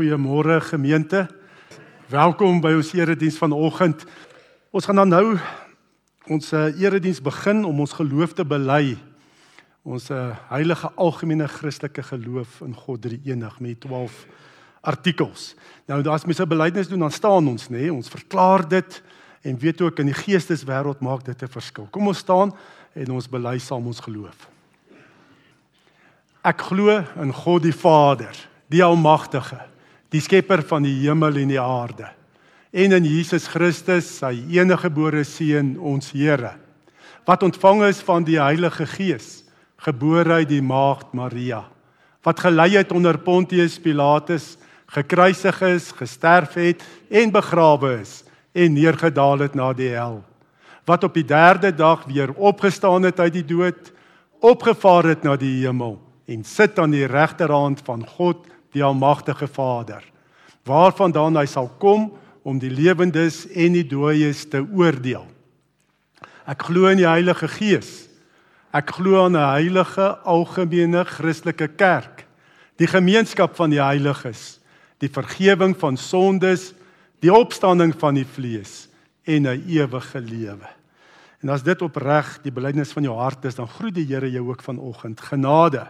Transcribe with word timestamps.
Goeiemôre 0.00 0.62
gemeente. 0.64 1.26
Welkom 2.08 2.62
by 2.64 2.70
ons 2.72 2.94
erediens 2.96 3.36
vanoggend. 3.36 4.06
Ons 4.72 4.86
gaan 4.88 4.96
dan 4.96 5.10
nou 5.12 5.34
ons 6.32 6.46
uh, 6.56 6.70
erediens 6.80 7.18
begin 7.20 7.60
om 7.68 7.82
ons 7.84 7.92
geloof 7.98 8.32
te 8.32 8.46
bely. 8.48 8.94
Ons 9.84 10.08
uh, 10.08 10.30
heilige 10.48 10.88
algemene 10.96 11.44
Christelike 11.52 12.00
geloof 12.08 12.62
in 12.64 12.72
God 12.72 13.02
drie 13.04 13.20
enig 13.28 13.60
met 13.60 13.82
12 13.84 14.22
artikels. 14.80 15.50
Nou 15.84 16.00
as 16.08 16.24
mense 16.24 16.48
'n 16.48 16.48
belydenis 16.48 16.88
doen, 16.88 17.04
dan 17.04 17.12
staan 17.12 17.52
ons 17.52 17.68
nê, 17.68 17.84
nee, 17.84 17.92
ons 17.92 18.08
verklaar 18.08 18.64
dit 18.68 19.02
en 19.44 19.58
weet 19.58 19.82
ook 19.84 20.00
in 20.00 20.08
die 20.08 20.16
geesteswêreld 20.16 21.04
maak 21.04 21.28
dit 21.28 21.42
'n 21.42 21.52
verskil. 21.60 21.88
Kom 21.90 22.06
ons 22.06 22.24
staan 22.24 22.56
en 22.94 23.10
ons 23.10 23.28
bely 23.28 23.58
saam 23.58 23.86
ons 23.86 24.00
geloof. 24.00 24.48
Ek 26.40 26.60
glo 26.60 27.04
in 27.20 27.34
God 27.34 27.62
die 27.62 27.76
Vader, 27.76 28.48
die 28.68 28.84
Almagtige, 28.84 29.68
die 30.10 30.22
skepper 30.22 30.62
van 30.66 30.84
die 30.86 30.96
hemel 31.04 31.38
en 31.40 31.52
die 31.52 31.60
aarde, 31.60 32.08
en 32.70 32.94
in 32.94 33.06
Jesus 33.06 33.48
Christus, 33.50 34.06
sy 34.20 34.32
enige 34.54 34.86
gebore 34.86 35.24
seun, 35.26 35.74
ons 35.78 36.12
Here, 36.14 36.54
wat 37.26 37.42
ontvang 37.46 37.84
is 37.88 38.00
van 38.06 38.26
die 38.26 38.38
Heilige 38.40 38.86
Gees, 38.86 39.40
gebore 39.80 40.42
uit 40.42 40.50
die 40.50 40.62
maagd 40.62 41.14
Maria, 41.16 41.64
wat 42.26 42.42
gelei 42.42 42.74
het 42.76 42.92
onder 42.92 43.18
Pontius 43.18 43.78
Pilatus, 43.80 44.56
gekruisig 44.90 45.62
is, 45.68 45.90
gesterf 45.94 46.56
het 46.58 46.82
en 47.08 47.30
begrawe 47.32 48.00
is 48.00 48.20
en 48.52 48.74
neergedaal 48.74 49.46
het 49.46 49.54
na 49.54 49.70
die 49.72 49.92
hel, 49.94 50.20
wat 50.86 51.06
op 51.06 51.14
die 51.14 51.26
3de 51.26 51.70
dag 51.76 52.02
weer 52.10 52.34
opgestaan 52.34 53.06
het 53.06 53.20
uit 53.22 53.38
die 53.38 53.46
dood, 53.46 53.92
opgevaar 54.42 55.12
het 55.12 55.22
na 55.22 55.36
die 55.38 55.60
hemel 55.62 56.00
en 56.30 56.42
sit 56.44 56.78
aan 56.78 56.94
die 56.94 57.06
regterhand 57.06 57.82
van 57.86 58.02
God 58.16 58.49
die 58.72 58.84
almagtige 58.84 59.48
Vader 59.48 60.04
waarvandaan 60.68 61.38
hy 61.40 61.46
sal 61.48 61.70
kom 61.80 62.10
om 62.42 62.58
die 62.60 62.70
lewendes 62.70 63.46
en 63.48 63.74
die 63.74 63.86
dooies 63.86 64.44
te 64.52 64.60
oordeel. 64.60 65.24
Ek 66.46 66.68
glo 66.68 66.90
in 66.90 67.00
die 67.00 67.08
Heilige 67.08 67.48
Gees. 67.48 68.08
Ek 68.72 68.92
glo 68.96 69.24
aan 69.24 69.36
'n 69.36 69.50
heilige 69.56 70.18
algemene 70.24 71.04
Christelike 71.04 71.68
kerk. 71.68 72.26
Die 72.76 72.86
gemeenskap 72.86 73.56
van 73.56 73.70
die 73.70 73.82
heiliges 73.82 74.60
die 75.00 75.08
vergifnis 75.08 75.78
van 75.80 75.96
sondes 75.96 76.74
die 77.20 77.32
opstanding 77.32 77.94
van 77.98 78.14
die 78.14 78.26
vlees 78.26 78.88
en 79.24 79.46
'n 79.46 79.64
ewige 79.66 80.20
lewe. 80.20 80.68
En 81.42 81.48
as 81.48 81.62
dit 81.62 81.82
opreg 81.82 82.38
die 82.42 82.52
belydenis 82.52 82.92
van 82.92 83.02
jou 83.02 83.16
hart 83.16 83.44
is 83.44 83.54
dan 83.54 83.68
groet 83.68 83.94
die 83.94 84.04
Here 84.04 84.30
jou 84.30 84.48
ook 84.48 84.62
vanoggend. 84.62 85.20
Genade 85.20 85.86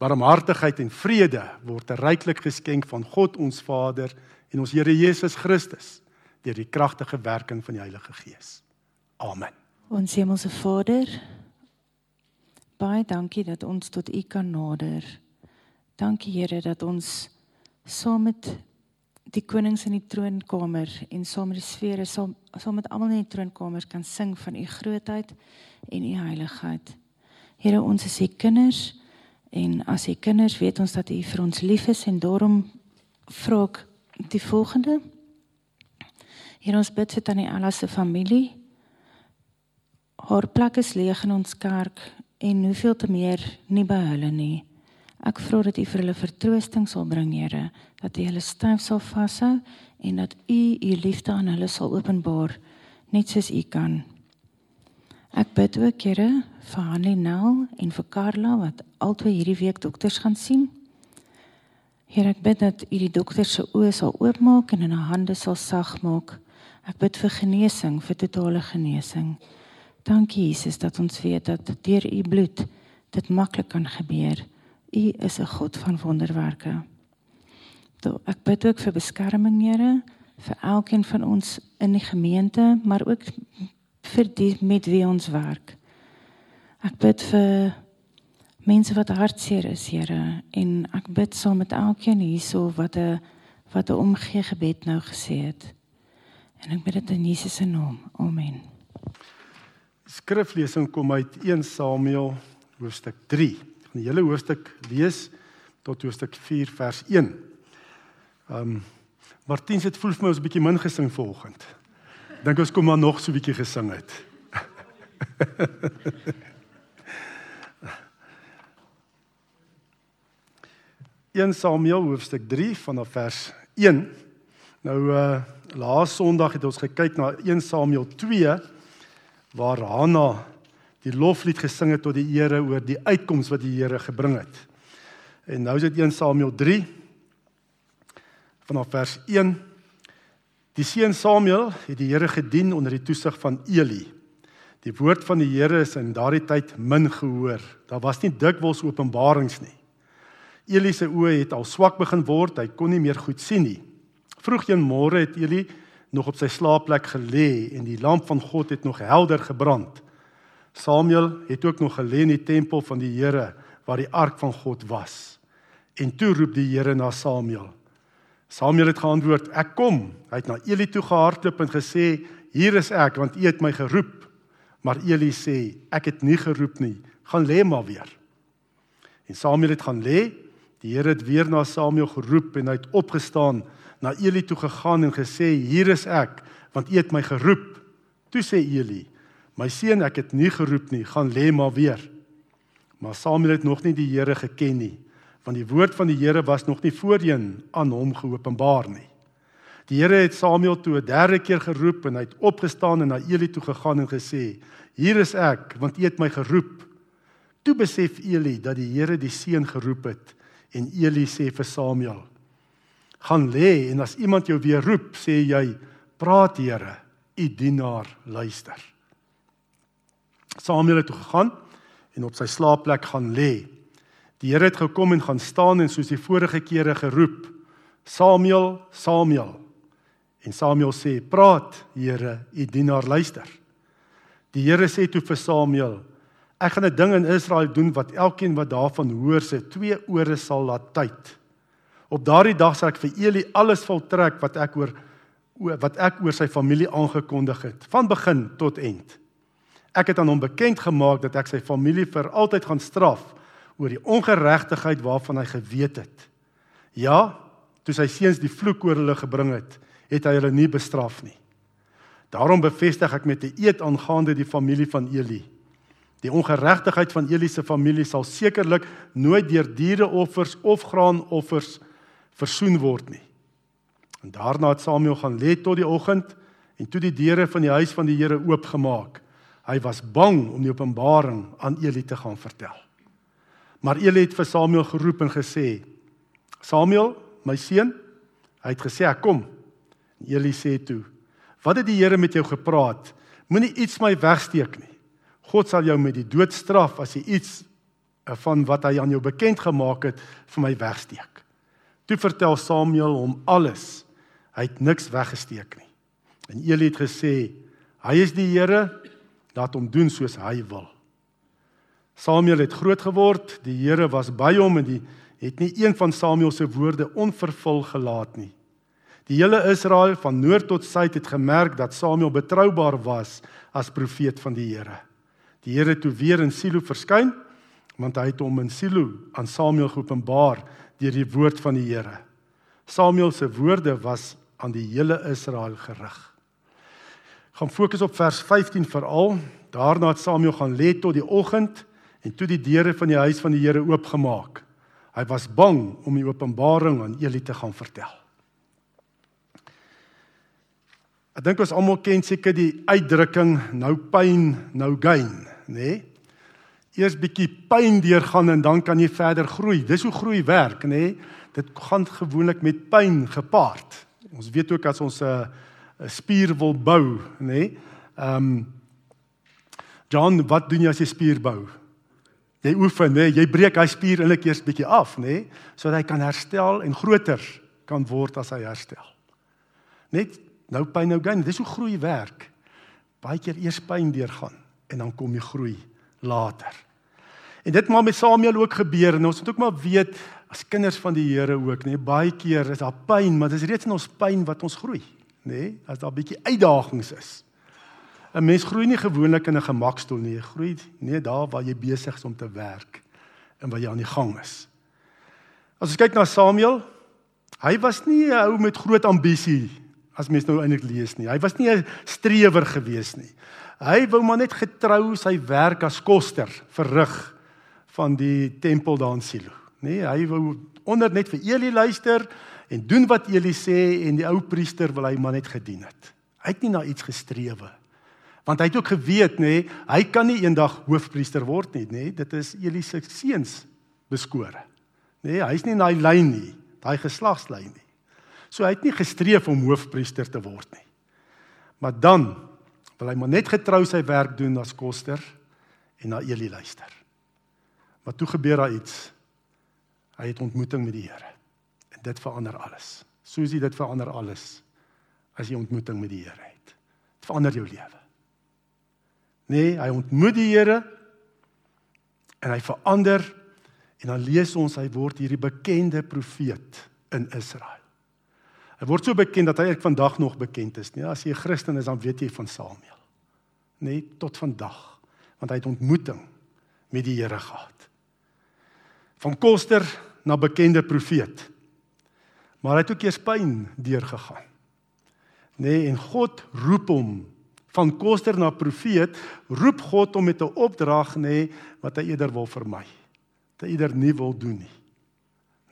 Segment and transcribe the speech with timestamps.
[0.00, 4.14] Barmhartigheid en vrede word ryklik geskenk van God ons Vader
[4.48, 5.98] en ons Here Jesus Christus
[6.40, 8.62] deur die kragtige werking van die Heilige Gees.
[9.20, 9.52] Amen.
[9.92, 11.10] Ons hemelse Vader,
[12.80, 15.04] baie dankie dat ons tot U kan nader.
[16.00, 17.28] Dankie Here dat ons
[17.84, 18.48] saam met
[19.28, 23.20] die konings in die troonkamer en saam met die sfere saam saam met almal in
[23.20, 25.36] die troonkamer kan sing van U grootheid
[25.92, 26.96] en U heiligheid.
[27.60, 28.94] Here, ons is U kinders.
[29.50, 32.62] En as die kinders weet ons dat U vir ons lief is en daarom
[33.42, 33.82] vra ek
[34.30, 35.00] die volgende.
[36.60, 38.52] Hier ons bid vir tannie Ella se familie.
[40.28, 42.02] Haar plek is leeg in ons kerk
[42.38, 44.58] en hoeveel te meer nie by hulle nie.
[45.26, 49.00] Ek vra dat U vir hulle vertroosting sal bring, Here, dat U hulle styf sal
[49.04, 49.58] vashou
[50.00, 52.56] en dat U U liefde aan hulle sal openbaar
[53.12, 54.00] net soos U kan.
[55.30, 56.42] Ek bid ook, Here,
[56.72, 60.66] vir Hanlie Nel en vir Karla wat albei hierdie week dokters gaan sien.
[62.10, 65.36] Here ek bid dat U die dokter se oë sal oopmaak en in haar hande
[65.38, 66.34] sal sag maak.
[66.90, 69.36] Ek bid vir genesing, vir totale genesing.
[70.02, 72.66] Dankie Jesus dat ons weet dat deur U bloed
[73.14, 74.42] dit maklik kan gebeur.
[74.90, 76.82] U is 'n God van wonderwerke.
[78.02, 80.02] Toe ek bid ook vir beskerming, Here,
[80.38, 83.22] vir elkeen van ons in die gemeente, maar ook
[84.14, 85.76] vir die met wie ons werk.
[86.84, 87.74] Ek bid vir
[88.68, 93.20] mense wat hartseer is, Here, en ek bid saam met elkeen hierso wat 'n
[93.72, 95.74] wat 'n omgee gebed nou gesê het.
[96.60, 97.98] En ek bid dit in Jesus se naam.
[98.18, 98.60] Amen.
[100.04, 102.34] Skriflesing kom uit 1 Samuel
[102.78, 103.50] hoofstuk 3.
[103.50, 105.30] Ek gaan die hele hoofstuk lees
[105.82, 107.34] tot hoofstuk 4 vers 1.
[108.48, 108.82] Ehm um,
[109.46, 111.66] Martiens het voel vir my ons 'n bietjie min gesing vanoggend.
[112.40, 114.24] Dink ons kom maar nog so 'n bietjie gesing het.
[121.32, 124.08] 1 Samuel hoofstuk 3 vanaf vers 1.
[124.80, 125.42] Nou uh
[125.76, 128.56] laas Sondag het ons gekyk na 1 Samuel 2
[129.54, 130.46] waar Hanna
[131.02, 134.66] die loflied gesing het tot die Here oor die uitkoms wat die Here gebring het.
[135.44, 136.86] En nou is dit 1 Samuel 3
[138.64, 139.69] vanaf vers 1.
[140.78, 144.04] Die seun Samuel het die Here gedien onder die toesig van Eli.
[144.86, 147.60] Die woord van die Here is in daardie tyd min gehoor.
[147.90, 149.74] Daar was nie dikwels openbarings nie.
[150.70, 153.80] Eli se oë het al swak begin word, hy kon nie meer goed sien nie.
[154.40, 155.64] Vroeg een môre het Eli
[156.14, 159.98] nog op sy slaapplek gelê en die lamp van God het nog helder gebrand.
[160.72, 163.50] Samuel het ook nog gelê in die tempel van die Here
[163.84, 165.40] waar die ark van God was.
[165.98, 167.72] En toe roep die Here na Samuel.
[168.50, 172.90] Samuel het geantwoord: "Ek kom." Hy het na Eli toe gehardloop en gesê: "Hier is
[172.90, 174.28] ek, want U het my geroep."
[174.82, 177.00] Maar Eli sê: "Ek het nie geroep nie.
[177.22, 178.16] Gaan lê maar weer."
[179.26, 180.32] En Samuel het gaan lê
[180.80, 183.60] Die Here het weer na Samuel geroep en hy het opgestaan,
[184.00, 186.40] na Eli toe gegaan en gesê: "Hier is ek,
[186.72, 187.80] want U het my geroep."
[188.32, 189.06] Toe sê Eli:
[189.56, 192.00] "My seun, ek het nie geroep nie, gaan lê maar weer."
[192.98, 194.98] Maar Samuel het nog nie die Here geken nie,
[195.44, 199.08] want die woord van die Here was nog nie voorheen aan hom geopenbaar nie.
[199.86, 203.18] Die Here het Samuel toe 'n derde keer geroep en hy het opgestaan en na
[203.18, 204.60] Eli toe gegaan en gesê:
[204.94, 206.86] "Hier is ek, want U het my geroep."
[207.62, 210.34] Toe besef Eli dat die Here die seun geroep het
[210.70, 212.20] En Eli sê vir Samuel:
[213.26, 215.76] gaan lê en as iemand jou weer roep, sê jy:
[216.16, 216.96] "Praat, Here,
[217.36, 218.78] u dienaar luister."
[220.56, 221.52] Samuel het toe gegaan
[222.14, 223.66] en op sy slaapplek gaan lê.
[224.40, 227.48] Die Here het gekom en gaan staan en soos die vorige kere geroep:
[228.04, 229.60] "Samuel, Samuel."
[230.40, 233.48] En Samuel sê: "Praat, Here, u dienaar luister."
[234.50, 236.00] Die Here sê toe vir Samuel:
[236.58, 240.36] "Ek gaan 'n ding in Israel doen wat elkeen wat daarvan hoor se twee ore
[240.36, 241.38] sal laat tyd.
[242.08, 244.92] Op daardie dag sal ek vir Eli alles voltrek wat ek oor
[245.60, 249.18] wat ek oor sy familie aangekondig het, van begin tot eind.
[249.94, 253.34] Ek het aan hom bekend gemaak dat ek sy familie vir altyd gaan straf
[253.80, 256.26] oor die ongeregtigheid waarvan hy geweet het.
[256.92, 257.38] Ja,
[257.82, 259.78] toe sy seuns die vloek oor hulle gebring het,
[260.12, 261.36] het hy hulle nie bestraf nie.
[262.30, 265.42] Daarom bevestig ek met 'n eed aangaande die familie van Eli.
[266.20, 271.78] Die ongeregtigheid van Eli se familie sal sekerlik nooit deur diereoffers of graanoffers
[272.36, 273.22] versoen word nie.
[274.22, 276.36] En daarna het Samuel gaan lê tot die oggend
[276.76, 279.22] en toe die deure van die huis van die Here oopgemaak.
[279.66, 282.89] Hy was bang om die openbaring aan Eli te gaan vertel.
[283.80, 285.80] Maar Eli het vir Samuel geroep en gesê:
[286.60, 287.94] "Samuel, my seun."
[288.62, 289.46] Hy het gesê: "Ek kom."
[290.20, 291.02] En Eli sê toe:
[291.62, 293.14] "Wat het die Here met jou gepraat?
[293.48, 294.98] Moenie iets my wegsteek nie.
[295.40, 297.64] God sal jou met die dood straf as jy iets
[298.24, 301.44] van wat hy aan jou bekend gemaak het vir my wegsteek."
[302.06, 304.04] Toe vertel Samuel hom alles.
[304.52, 305.88] Hy het niks weggesteek nie.
[306.50, 307.52] En Eli het gesê:
[308.02, 309.00] "Hy is die Here,
[309.54, 310.89] laat hom doen soos hy wil."
[312.20, 315.00] Samuel het groot geword, die Here was by hom en die
[315.40, 318.50] het nie een van Samuel se woorde onvervul gelaat nie.
[319.30, 323.38] Die hele Israel van noord tot suid het gemerk dat Samuel betroubaar was
[323.72, 324.98] as profeet van die Here.
[325.64, 327.32] Die Here het toe weer in Silo verskyn,
[327.96, 330.60] want hy het hom in Silo aan Samuel geopenbaar
[331.00, 332.18] deur die woord van die Here.
[332.84, 336.16] Samuel se woorde was aan die hele Israel gerig.
[337.56, 339.38] Gaan fokus op vers 15 veral.
[339.72, 341.86] Daarna het Samuel gaan lê tot die oggend
[342.22, 344.62] en toe die deure van die huis van die Here oopgemaak.
[345.16, 348.10] Hy was bang om die openbaring aan Eli te gaan vertel.
[351.34, 355.30] Ek dink ons almal ken seker die uitdrukking nou pyn, nou gain,
[355.66, 355.74] nê?
[355.80, 355.98] Nee?
[356.98, 359.78] Eers bietjie pyn deurgaan en dan kan jy verder groei.
[359.86, 361.14] Dis hoe groei werk, nê?
[361.14, 361.36] Nee?
[361.54, 363.96] Dit gaan gewoonlik met pyn gepaard.
[364.36, 365.48] Ons weet ook as ons 'n
[365.98, 367.46] 'n spier wil bou, nê?
[367.46, 367.78] Nee?
[368.18, 368.66] Ehm um,
[370.08, 371.68] John, wat doen jy as jy spier bou?
[372.60, 373.30] Jy oefen, nê?
[373.32, 375.46] Jy breek hy spier eintlik eers bietjie af, nê?
[375.80, 377.40] Sodat hy kan herstel en groter
[377.88, 379.06] kan word as hy herstel.
[380.12, 380.36] Net
[380.70, 381.44] nou pyn nou gaan.
[381.46, 382.50] Dis hoe groei werk.
[383.24, 384.56] Baie keer eers pyn deurgaan
[384.90, 385.76] en dan kom jy groei
[386.26, 386.74] later.
[387.64, 390.16] En dit maar met Samuel ook gebeur en ons moet ook maar weet
[390.50, 393.86] as kinders van die Here ook, nê, baie keer is daar pyn, maar dis reeds
[393.86, 395.02] in ons pyn wat ons groei,
[395.46, 397.44] nê, as daar 'n bietjie uitdagings is.
[398.34, 401.74] 'n Mens groei nie gewoonlik in 'n gemakstoel nie, jy groei nee daar waar jy
[401.74, 403.02] besig is om te werk
[403.58, 404.68] en waar jy aan die gang is.
[405.80, 406.82] As ons kyk na Samuel,
[407.60, 409.70] hy was nie 'n ou met groot ambisie
[410.14, 411.28] as mens nou eintlik lees nie.
[411.28, 413.32] Hy was nie 'n strewer gewees nie.
[413.80, 417.34] Hy wou maar net getrou sy werk as koster verrig
[417.86, 419.52] van die tempel daar in Silo.
[419.80, 422.28] Nee, hy wou onder net vir Eli luister
[422.68, 426.12] en doen wat Eli sê en die ou priester wil hy maar net gedien het.
[426.44, 427.79] Hy het nie na iets gestrewe
[428.50, 432.08] want hy het ook geweet nê nee, hy kan nie eendag hoofpriester word nie nê.
[432.08, 433.60] Nee, dit is Eli se seuns
[434.10, 434.64] beskore.
[435.22, 437.88] Nê nee, hy's nie in daai lyn nie daai geslagslyn nie.
[438.50, 440.86] So hy het nie gestreef om hoofpriester te word nie.
[441.84, 442.24] Maar dan
[442.98, 445.20] wil hy maar net getrou sy werk doen as koster
[446.00, 446.88] en na Eli luister.
[448.04, 449.12] Maar toe gebeur daar iets.
[450.18, 451.30] Hy het ontmoeting met die Here.
[451.94, 453.04] En dit verander alles.
[453.22, 454.62] Soos dit verander alles
[455.38, 456.74] as jy ontmoeting met die Here het.
[457.20, 457.99] Dit verander jou lewe
[459.50, 460.78] Nee, hy ontmoet die Here
[462.40, 463.24] en hy verander
[464.00, 466.78] en dan lees ons hy word hierdie bekende profeet
[467.12, 467.82] in Israel.
[468.80, 471.42] Hy word so bekend dat hy ek vandag nog bekend is, nee, as jy 'n
[471.42, 473.00] Christen is dan weet jy van Samuel.
[473.80, 475.00] Nee, tot vandag,
[475.38, 476.20] want hy het ontmoeting
[476.90, 477.88] met die Here gehad.
[479.18, 479.84] Van koster
[480.24, 481.50] na bekende profeet.
[482.60, 484.48] Maar hy het ook eers pyn deurgegaan.
[485.56, 487.26] Nee, en God roep hom
[487.76, 489.16] van koster na profeet,
[489.48, 491.50] roep God om met 'n opdrag nê
[491.80, 492.84] wat hy eerder wil vermy.
[493.56, 494.74] Dat hy eerder nie wil doen nie.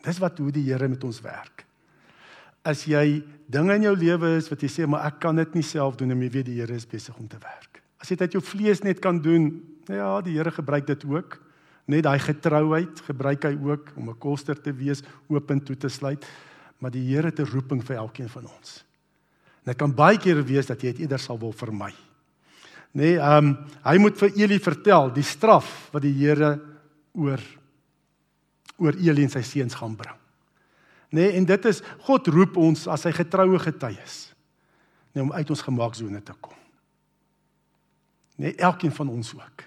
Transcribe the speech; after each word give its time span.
Dis 0.03 0.19
wat 0.19 0.39
hoe 0.39 0.51
die 0.51 0.65
Here 0.73 0.89
met 0.89 1.05
ons 1.05 1.21
werk. 1.21 1.67
As 2.63 2.85
jy 2.85 3.23
dinge 3.47 3.75
in 3.75 3.83
jou 3.83 3.97
lewe 3.97 4.37
is 4.37 4.49
wat 4.49 4.61
jy 4.61 4.69
sê 4.69 4.87
maar 4.87 5.07
ek 5.07 5.21
kan 5.21 5.37
dit 5.37 5.55
nie 5.55 5.63
self 5.63 5.97
doen 5.97 6.11
en 6.11 6.23
jy 6.23 6.31
weet 6.31 6.47
die 6.47 6.61
Here 6.61 6.75
is 6.75 6.87
besig 6.87 7.17
om 7.19 7.29
te 7.29 7.39
werk. 7.39 7.83
As 7.99 8.09
jy 8.09 8.17
dit 8.17 8.21
uit 8.21 8.33
jou 8.33 8.43
vlees 8.43 8.83
net 8.83 9.01
kan 9.01 9.21
doen, 9.21 9.63
ja, 9.89 10.21
die 10.21 10.37
Here 10.37 10.51
gebruik 10.51 10.87
dit 10.87 11.05
ook. 11.05 11.41
Net 11.87 12.03
daai 12.03 12.19
getrouheid 12.19 13.01
gebruik 13.01 13.43
hy 13.43 13.59
ook 13.63 13.93
om 13.97 14.11
'n 14.11 14.19
koster 14.19 14.55
te 14.55 14.73
wees, 14.73 15.03
oop 15.29 15.51
en 15.51 15.61
toe 15.61 15.77
te 15.77 15.89
sluit. 15.89 16.25
maar 16.79 16.91
die 16.91 17.03
Here 17.15 17.27
het 17.27 17.41
'n 17.41 17.51
roeping 17.51 17.85
vir 17.85 17.97
elkeen 17.97 18.29
van 18.29 18.47
ons. 18.57 18.85
Dit 19.69 19.77
kan 19.77 19.93
baie 19.95 20.19
keer 20.21 20.41
wees 20.49 20.69
dat 20.69 20.81
jy 20.81 20.95
dit 20.95 21.05
eerder 21.05 21.21
sal 21.21 21.39
wil 21.41 21.53
vermy. 21.53 21.93
Nee, 22.97 23.19
ehm 23.21 23.53
um, 23.53 23.57
hy 23.85 23.97
moet 24.01 24.17
vir 24.17 24.33
Eli 24.41 24.59
vertel 24.63 25.13
die 25.13 25.27
straf 25.27 25.91
wat 25.93 26.03
die 26.07 26.15
Here 26.17 26.57
oor 27.13 27.43
oor 28.79 28.97
Eli 28.97 29.27
en 29.27 29.33
sy 29.33 29.43
seuns 29.45 29.77
gaan 29.77 29.97
bring. 29.99 30.17
Nee, 31.13 31.33
en 31.37 31.45
dit 31.49 31.69
is 31.69 31.83
God 32.07 32.29
roep 32.33 32.57
ons 32.61 32.87
as 32.89 33.05
sy 33.05 33.13
getroue 33.17 33.59
getuies. 33.61 34.17
Nee, 35.13 35.25
om 35.25 35.33
uit 35.33 35.51
ons 35.51 35.65
gemaaksone 35.65 36.21
te 36.25 36.37
kom. 36.41 36.57
Nee, 38.39 38.55
elkeen 38.55 38.95
van 38.95 39.09
ons 39.11 39.35
ook 39.35 39.67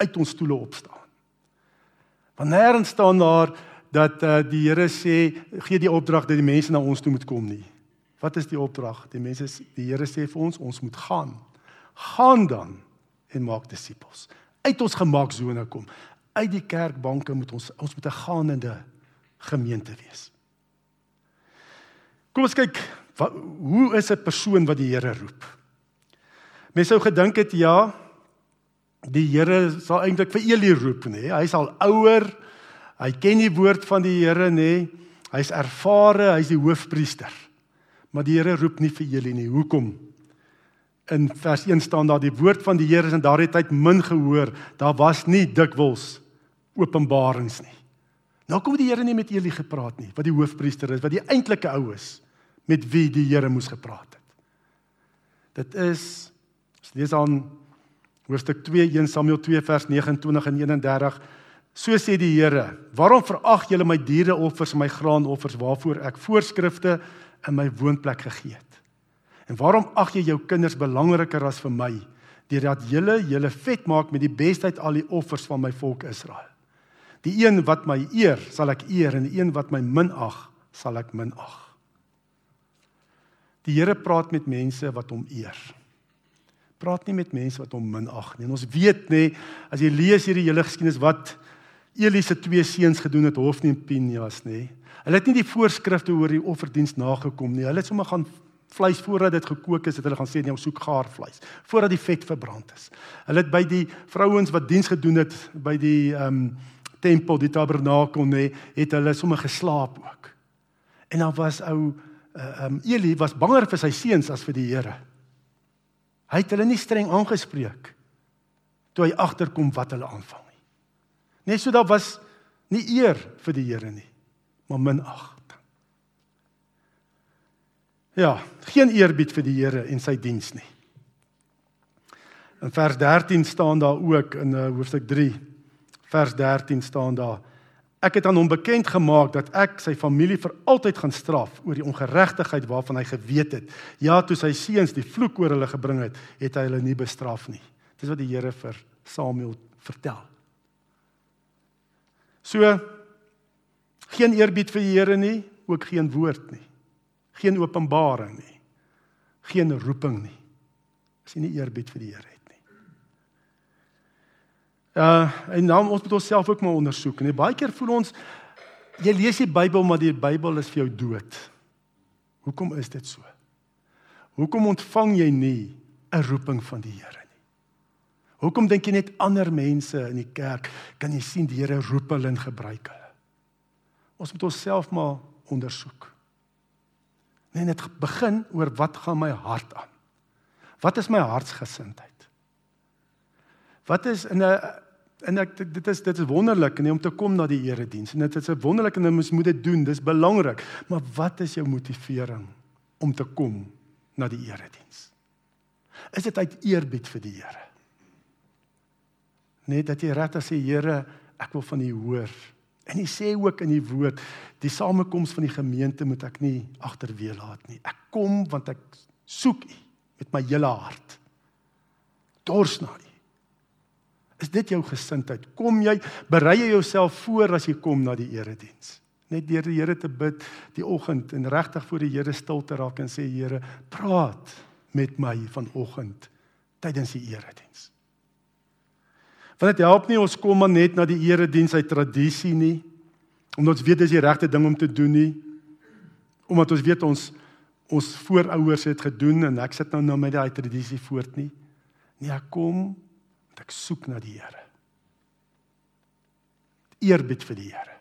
uit 0.00 0.16
ons 0.16 0.30
stoele 0.32 0.56
opstaan. 0.56 1.04
Want 2.40 2.50
nêrens 2.50 2.88
staan 2.88 3.18
daar 3.20 3.52
dat 3.92 4.22
uh, 4.22 4.38
die 4.46 4.62
Here 4.68 4.88
sê 4.88 5.18
gee 5.66 5.82
die 5.82 5.90
opdrag 5.90 6.24
dat 6.24 6.38
die 6.38 6.46
mense 6.46 6.72
na 6.72 6.80
ons 6.80 7.02
toe 7.04 7.12
moet 7.12 7.26
kom 7.28 7.44
nie. 7.44 7.64
Wat 8.20 8.36
is 8.36 8.46
die 8.50 8.60
opdrag? 8.60 9.06
Die 9.12 9.20
mense 9.20 9.48
die 9.74 9.88
Here 9.88 10.06
sê 10.06 10.26
vir 10.28 10.42
ons 10.42 10.60
ons 10.60 10.80
moet 10.84 10.96
gaan. 10.96 11.34
Gaan 12.14 12.46
dan 12.46 12.76
en 13.32 13.44
maak 13.46 13.68
disippels. 13.70 14.28
Uit 14.62 14.80
ons 14.80 14.94
gemaaksone 14.94 15.64
kom. 15.72 15.86
Uit 16.36 16.50
die 16.52 16.64
kerkbanke 16.68 17.34
moet 17.34 17.52
ons 17.56 17.70
ons 17.76 17.94
moet 17.94 18.06
'n 18.06 18.20
gaande 18.24 18.76
gemeente 19.38 19.94
wees. 19.96 20.30
Kom 22.32 22.44
ons 22.44 22.54
kyk 22.54 22.76
wat, 23.16 23.32
hoe 23.32 23.96
is 23.96 24.10
'n 24.10 24.22
persoon 24.22 24.66
wat 24.66 24.76
die 24.76 24.92
Here 24.92 25.14
roep? 25.14 25.44
Mense 26.74 26.88
sou 26.88 27.00
gedink 27.00 27.36
het 27.36 27.52
ja, 27.52 27.92
die 29.08 29.26
Here 29.26 29.80
sal 29.80 30.04
eintlik 30.04 30.30
vir 30.30 30.40
Eli 30.40 30.72
roep 30.72 31.04
nê. 31.06 31.30
Hy's 31.32 31.54
al 31.54 31.74
ouer. 31.80 32.28
Hy 32.98 33.12
ken 33.12 33.38
die 33.38 33.50
woord 33.50 33.84
van 33.84 34.02
die 34.02 34.24
Here 34.24 34.50
nê. 34.50 34.88
Hy's 35.32 35.50
ervare, 35.50 36.34
hy's 36.36 36.48
die 36.48 36.58
hoofpriester. 36.58 37.49
Maar 38.10 38.26
die 38.26 38.38
Here 38.38 38.56
roep 38.58 38.80
nie 38.82 38.90
vir 38.90 39.18
Eli 39.18 39.34
nie. 39.36 39.48
Hoekom? 39.50 39.92
In 41.14 41.28
vers 41.42 41.66
1 41.66 41.82
staan 41.82 42.10
daar 42.10 42.22
die 42.22 42.32
woord 42.34 42.62
van 42.66 42.78
die 42.78 42.88
Here 42.90 43.06
is 43.06 43.16
in 43.16 43.22
daardie 43.24 43.50
tyd 43.50 43.70
min 43.70 44.02
gehoor. 44.02 44.52
Daar 44.78 44.96
was 44.98 45.26
nie 45.26 45.46
dikwels 45.46 46.20
openbarings 46.78 47.60
nie. 47.62 47.76
Nou 48.50 48.60
kom 48.64 48.76
die 48.78 48.88
Here 48.90 49.04
nie 49.06 49.14
met 49.14 49.30
Eli 49.30 49.52
gepraat 49.54 50.00
nie, 50.02 50.10
wat 50.16 50.26
die 50.26 50.34
hoofpriester 50.34 50.90
is, 50.94 51.02
wat 51.04 51.14
die 51.14 51.22
eintlike 51.30 51.70
ou 51.70 51.92
is 51.94 52.18
met 52.70 52.84
wie 52.92 53.08
die 53.10 53.26
Here 53.30 53.50
moes 53.50 53.70
gepraat 53.70 54.16
het. 54.16 54.26
Dit 55.62 55.74
is 55.78 56.04
lees 56.94 57.12
aan 57.14 57.44
hoofstuk 58.26 58.64
2 58.66 58.88
1 58.98 59.06
Samuel 59.10 59.38
2 59.42 59.60
vers 59.62 59.86
29 59.90 60.48
en 60.50 60.56
31 60.58 61.20
So 61.74 61.94
sê 62.02 62.16
die 62.18 62.34
Here: 62.34 62.74
Waarom 62.98 63.22
verag 63.24 63.68
julle 63.70 63.86
my 63.86 63.96
diereoffers 63.96 64.74
my 64.74 64.88
graanoffers 64.90 65.56
waarvoor 65.60 66.02
ek 66.08 66.18
voorskrifte 66.18 66.98
in 67.48 67.56
my 67.56 67.68
woonplek 67.80 68.26
gegee 68.28 68.56
het? 68.56 68.80
En 69.50 69.58
waarom 69.58 69.88
ag 69.98 70.14
jy 70.14 70.24
jou 70.28 70.38
kinders 70.46 70.76
belangriker 70.78 71.42
as 71.46 71.58
vir 71.62 71.72
my, 71.74 71.90
deurdat 72.50 72.84
julle 72.90 73.18
julle 73.30 73.50
vet 73.50 73.86
maak 73.90 74.12
met 74.14 74.22
die 74.22 74.30
bestheid 74.30 74.78
al 74.78 75.00
die 75.00 75.06
offers 75.08 75.46
van 75.50 75.62
my 75.64 75.72
volk 75.72 76.06
Israel? 76.10 76.46
Die 77.26 77.34
een 77.44 77.64
wat 77.68 77.84
my 77.86 77.98
eer, 78.16 78.40
sal 78.50 78.72
ek 78.72 78.86
eer 78.88 79.18
en 79.18 79.26
die 79.28 79.40
een 79.40 79.50
wat 79.52 79.72
my 79.74 79.82
minag, 79.84 80.46
sal 80.72 80.96
ek 80.96 81.12
minag. 81.12 81.58
Die 83.68 83.76
Here 83.76 83.94
praat 83.94 84.32
met 84.32 84.46
mense 84.48 84.88
wat 84.94 85.12
hom 85.12 85.26
eer 85.28 85.58
praat 86.80 87.04
nie 87.08 87.18
met 87.18 87.34
mense 87.36 87.60
wat 87.60 87.74
hom 87.76 87.84
minag 87.92 88.32
nie. 88.38 88.46
En 88.48 88.56
ons 88.56 88.64
weet 88.72 89.10
nê, 89.12 89.26
as 89.72 89.82
jy 89.84 89.90
lees 89.92 90.26
hierdie 90.28 90.46
hele 90.46 90.64
geskiedenis 90.64 91.00
wat 91.02 91.34
Eli 91.98 92.22
se 92.22 92.36
twee 92.38 92.62
seuns 92.62 93.00
gedoen 93.00 93.24
het, 93.28 93.36
Hofni 93.36 93.72
en 93.72 93.80
Pinjas 93.84 94.44
nê. 94.46 94.68
Hulle 95.04 95.18
het 95.18 95.26
nie 95.26 95.40
die 95.40 95.48
voorskrifte 95.48 96.12
oor 96.12 96.30
die 96.30 96.42
offerdiens 96.42 96.96
nagekom 97.00 97.54
nie. 97.56 97.66
Hulle 97.66 97.82
het 97.82 97.88
sommer 97.88 98.08
gaan 98.08 98.26
vleis 98.70 99.00
voordat 99.02 99.32
dit 99.34 99.46
gekook 99.46 99.88
is, 99.90 99.96
het 99.98 100.06
hulle 100.06 100.18
gaan 100.18 100.28
sê 100.30 100.42
nee, 100.44 100.54
ons 100.54 100.62
soek 100.62 100.78
gaar 100.84 101.08
vleis 101.10 101.40
voordat 101.70 101.90
die 101.90 102.00
vet 102.00 102.26
verbrand 102.26 102.70
is. 102.76 102.88
Hulle 103.26 103.42
het 103.42 103.50
by 103.50 103.64
die 103.66 103.84
vrouens 104.12 104.52
wat 104.54 104.68
diens 104.70 104.90
gedoen 104.90 105.24
het 105.24 105.34
by 105.54 105.76
die 105.80 106.12
ehm 106.14 106.44
um, 106.44 106.44
tempel, 107.00 107.38
die 107.40 107.48
tabernakel 107.48 108.26
nê, 108.28 108.50
het 108.76 108.92
hulle 108.92 109.14
sommer 109.16 109.40
geslaap 109.40 109.94
ook. 110.02 110.26
En 111.08 111.22
dan 111.24 111.32
was 111.38 111.62
ou 111.64 111.78
eh, 111.88 112.42
ehm 112.44 112.50
uh, 112.50 112.66
um, 112.66 112.80
Eli 112.84 113.14
was 113.16 113.32
banger 113.34 113.64
vir 113.70 113.80
sy 113.80 113.90
seuns 113.90 114.28
as 114.30 114.44
vir 114.44 114.58
die 114.58 114.66
Here. 114.68 114.98
Hy 116.30 116.42
het 116.44 116.52
hulle 116.52 116.68
nie 116.68 116.78
streng 116.78 117.08
aangespreek 117.08 117.94
toe 118.92 119.06
hy 119.06 119.14
agterkom 119.16 119.72
wat 119.72 119.96
hulle 119.96 120.06
aanvang. 120.06 120.39
Net 121.48 121.60
so 121.60 121.72
daar 121.74 121.88
was 121.88 122.18
nie 122.70 122.84
eer 123.00 123.18
vir 123.44 123.56
die 123.56 123.66
Here 123.68 123.90
nie, 123.90 124.06
maar 124.68 124.80
minagting. 124.80 125.36
Ja, 128.18 128.36
geen 128.72 128.90
eerbied 128.90 129.32
vir 129.32 129.46
die 129.46 129.56
Here 129.58 129.84
en 129.88 130.02
sy 130.02 130.16
diens 130.20 130.52
nie. 130.54 130.66
In 132.60 132.74
vers 132.74 132.98
13 133.00 133.44
staan 133.48 133.80
daar 133.80 133.96
ook 133.96 134.34
in 134.42 134.52
uh, 134.52 134.66
hoofstuk 134.74 135.06
3 135.08 135.30
vers 136.10 136.34
13 136.34 136.82
staan 136.82 137.14
daar 137.14 137.38
Ek 138.00 138.14
het 138.16 138.24
aan 138.26 138.38
hom 138.40 138.48
bekend 138.48 138.88
gemaak 138.88 139.34
dat 139.34 139.50
ek 139.52 139.74
sy 139.84 139.92
familie 139.92 140.38
vir 140.40 140.54
altyd 140.72 140.96
gaan 141.02 141.12
straf 141.12 141.58
oor 141.68 141.76
die 141.76 141.84
ongeregtigheid 141.84 142.64
waarvan 142.64 142.96
hy 142.96 143.02
geweet 143.04 143.58
het. 143.58 143.74
Ja, 144.00 144.22
toe 144.24 144.38
sy 144.40 144.54
seuns 144.56 144.94
die 144.96 145.04
vloek 145.04 145.36
oor 145.42 145.52
hulle 145.52 145.68
gebring 145.68 146.00
het, 146.06 146.16
het 146.40 146.56
hy 146.56 146.64
hulle 146.70 146.80
nie 146.80 146.96
bestraf 146.96 147.44
nie. 147.52 147.60
Dis 148.00 148.08
wat 148.08 148.22
die 148.22 148.30
Here 148.30 148.54
vir 148.56 148.78
Samuel 149.04 149.52
vertel. 149.84 150.16
So 152.42 152.78
geen 154.16 154.34
eerbied 154.34 154.70
vir 154.70 154.82
die 154.82 154.96
Here 154.96 155.16
nie, 155.16 155.44
ook 155.66 155.84
geen 155.84 156.10
woord 156.10 156.50
nie. 156.50 156.64
Geen 157.40 157.60
openbaring 157.60 158.36
nie. 158.38 158.58
Geen 159.52 159.72
roeping 159.78 160.22
nie. 160.22 160.36
As 161.24 161.36
jy 161.36 161.46
nie 161.46 161.56
eerbied 161.58 161.90
vir 161.90 162.00
die 162.00 162.12
Here 162.14 162.30
Uh 164.94 165.30
en 165.54 165.64
nou 165.64 165.78
ons 165.86 166.02
moet 166.02 166.12
onsself 166.12 166.48
ook 166.48 166.60
maar 166.60 166.72
ondersoek. 166.72 167.20
En 167.20 167.34
baie 167.34 167.54
keer 167.54 167.70
voel 167.72 167.94
ons 168.00 168.12
jy 169.04 169.12
lees 169.14 169.38
die 169.38 169.46
Bybel 169.46 169.84
maar 169.86 170.00
die 170.02 170.12
Bybel 170.12 170.58
is 170.58 170.70
vir 170.72 170.84
jou 170.84 170.90
dood. 171.06 171.38
Hoekom 172.48 172.74
is 172.78 172.90
dit 172.90 173.06
so? 173.06 173.22
Hoekom 174.34 174.66
ontvang 174.66 175.16
jy 175.16 175.30
nie 175.30 175.76
'n 176.12 176.22
roeping 176.22 176.62
van 176.64 176.80
die 176.80 176.92
Here 176.92 177.12
nie? 177.12 177.19
Hoekom 178.40 178.68
dink 178.70 178.86
jy 178.88 178.92
net 178.96 179.12
ander 179.20 179.50
mense 179.52 180.00
in 180.08 180.16
die 180.22 180.30
kerk 180.32 180.70
kan 180.98 181.12
jy 181.12 181.20
sien 181.20 181.48
die 181.48 181.60
Here 181.60 181.80
roep 181.90 182.12
hulle 182.14 182.28
en 182.28 182.40
gebruik 182.40 182.88
hulle? 182.88 183.10
Ons 184.20 184.32
moet 184.32 184.46
onsself 184.48 184.90
maar 184.90 185.18
ondersoek. 185.52 186.08
Nee, 187.56 187.66
net 187.66 187.82
begin 188.00 188.44
oor 188.56 188.70
wat 188.78 188.96
gaan 189.04 189.18
my 189.20 189.30
hart 189.30 189.72
aan? 189.74 189.90
Wat 190.80 191.00
is 191.00 191.10
my 191.12 191.20
hartsgesindheid? 191.20 192.28
Wat 193.90 194.06
is 194.06 194.24
in 194.24 194.42
'n 194.42 194.60
en 195.28 195.38
ek 195.38 195.56
dit 195.56 195.86
is 195.88 196.02
dit 196.02 196.18
is 196.18 196.24
wonderlik 196.24 196.78
nee, 196.78 196.92
om 196.92 197.00
te 197.00 197.10
kom 197.10 197.34
na 197.34 197.46
die 197.46 197.62
erediens. 197.68 198.14
En 198.14 198.20
dit 198.24 198.36
is 198.36 198.48
'n 198.48 198.60
wonderlik 198.60 198.96
en 198.96 199.06
ons 199.06 199.30
moet 199.30 199.44
dit 199.44 199.64
doen. 199.64 199.84
Dis 199.84 200.02
belangrik. 200.02 200.64
Maar 200.88 201.02
wat 201.14 201.40
is 201.40 201.54
jou 201.54 201.68
motivering 201.68 202.46
om 202.98 203.14
te 203.14 203.24
kom 203.24 203.72
na 204.14 204.28
die 204.28 204.46
erediens? 204.46 205.10
Is 206.12 206.22
dit 206.22 206.38
uit 206.38 206.56
eerbied 206.64 207.08
vir 207.08 207.20
die 207.20 207.32
Here? 207.32 207.69
Net 209.70 209.90
dat 209.92 210.02
jy 210.02 210.14
regtig 210.16 210.44
sê 210.44 210.58
Here, 210.60 211.02
ek 211.40 211.54
wil 211.56 211.64
van 211.66 211.84
U 211.84 211.90
hoor. 212.04 212.32
En 212.90 212.98
hy 212.98 213.06
sê 213.08 213.34
ook 213.38 213.62
in 213.64 213.74
die 213.74 213.84
woord, 213.84 214.18
die 214.62 214.72
samekoms 214.72 215.34
van 215.36 215.46
die 215.46 215.54
gemeente 215.54 216.06
moet 216.08 216.24
ek 216.26 216.40
nie 216.42 216.64
agterweë 216.86 217.36
laat 217.38 217.62
nie. 217.70 217.78
Ek 217.86 218.08
kom 218.12 218.42
want 218.50 218.72
ek 218.72 218.80
soek 219.30 219.66
U 219.68 219.76
met 220.20 220.32
my 220.34 220.42
hele 220.50 220.68
hart. 220.68 221.16
Dors 222.48 222.80
na 222.82 222.90
U. 222.90 223.10
Is 224.40 224.50
dit 224.52 224.72
jou 224.72 224.80
gesindheid? 224.88 225.44
Kom 225.56 225.82
jy 225.84 225.98
berei 226.32 226.56
jy 226.62 226.70
jouself 226.72 227.22
voor 227.26 227.58
as 227.58 227.68
jy 227.68 227.76
kom 227.82 228.02
na 228.06 228.16
die 228.16 228.30
erediens? 228.38 228.96
Net 229.30 229.46
deur 229.46 229.68
die 229.68 229.76
Here 229.78 229.94
te 229.94 230.08
bid 230.08 230.42
die 230.74 230.86
oggend 230.86 231.34
en 231.36 231.46
regtig 231.52 231.84
voor 231.86 232.02
die 232.02 232.10
Here 232.16 232.34
stil 232.34 232.64
te 232.66 232.78
raak 232.80 233.04
en 233.04 233.12
sê 233.12 233.28
Here, 233.28 233.60
praat 233.92 234.56
met 234.96 235.20
my 235.22 235.36
vanoggend 235.54 236.26
tydens 236.82 237.14
die 237.14 237.28
erediens. 237.36 237.89
Want 239.60 239.76
dit 239.76 239.84
help 239.84 240.08
nie 240.08 240.16
ons 240.16 240.38
kom 240.40 240.62
maar 240.62 240.72
net 240.72 240.96
na 240.96 241.04
die 241.04 241.18
erediens 241.28 241.74
uit 241.76 241.88
tradisie 241.88 242.54
nie, 242.56 242.78
omdat 243.58 243.76
ons 243.76 243.84
weet 243.84 244.00
dis 244.00 244.14
die 244.14 244.22
regte 244.24 244.48
ding 244.48 244.64
om 244.64 244.76
te 244.78 244.88
doen 244.88 245.12
nie. 245.12 245.30
Omdat 246.48 246.72
ons 246.78 246.84
weet 246.86 247.04
ons 247.06 247.28
ons 247.90 248.06
voorouers 248.22 248.86
het 248.86 249.00
gedoen 249.02 249.48
en 249.48 249.56
ek 249.64 249.74
sit 249.74 249.90
nou 249.90 249.98
nou 250.06 250.16
met 250.22 250.30
daai 250.36 250.52
tradisie 250.54 250.98
voort 251.08 251.34
nie. 251.34 251.48
Nee, 252.22 252.30
ek 252.30 252.46
kom 252.54 252.92
ek 253.60 253.74
soek 253.74 254.06
na 254.08 254.20
die 254.22 254.38
Here. 254.38 254.62
Eerbied 257.02 257.42
vir 257.44 257.58
die 257.58 257.70
Here. 257.72 257.96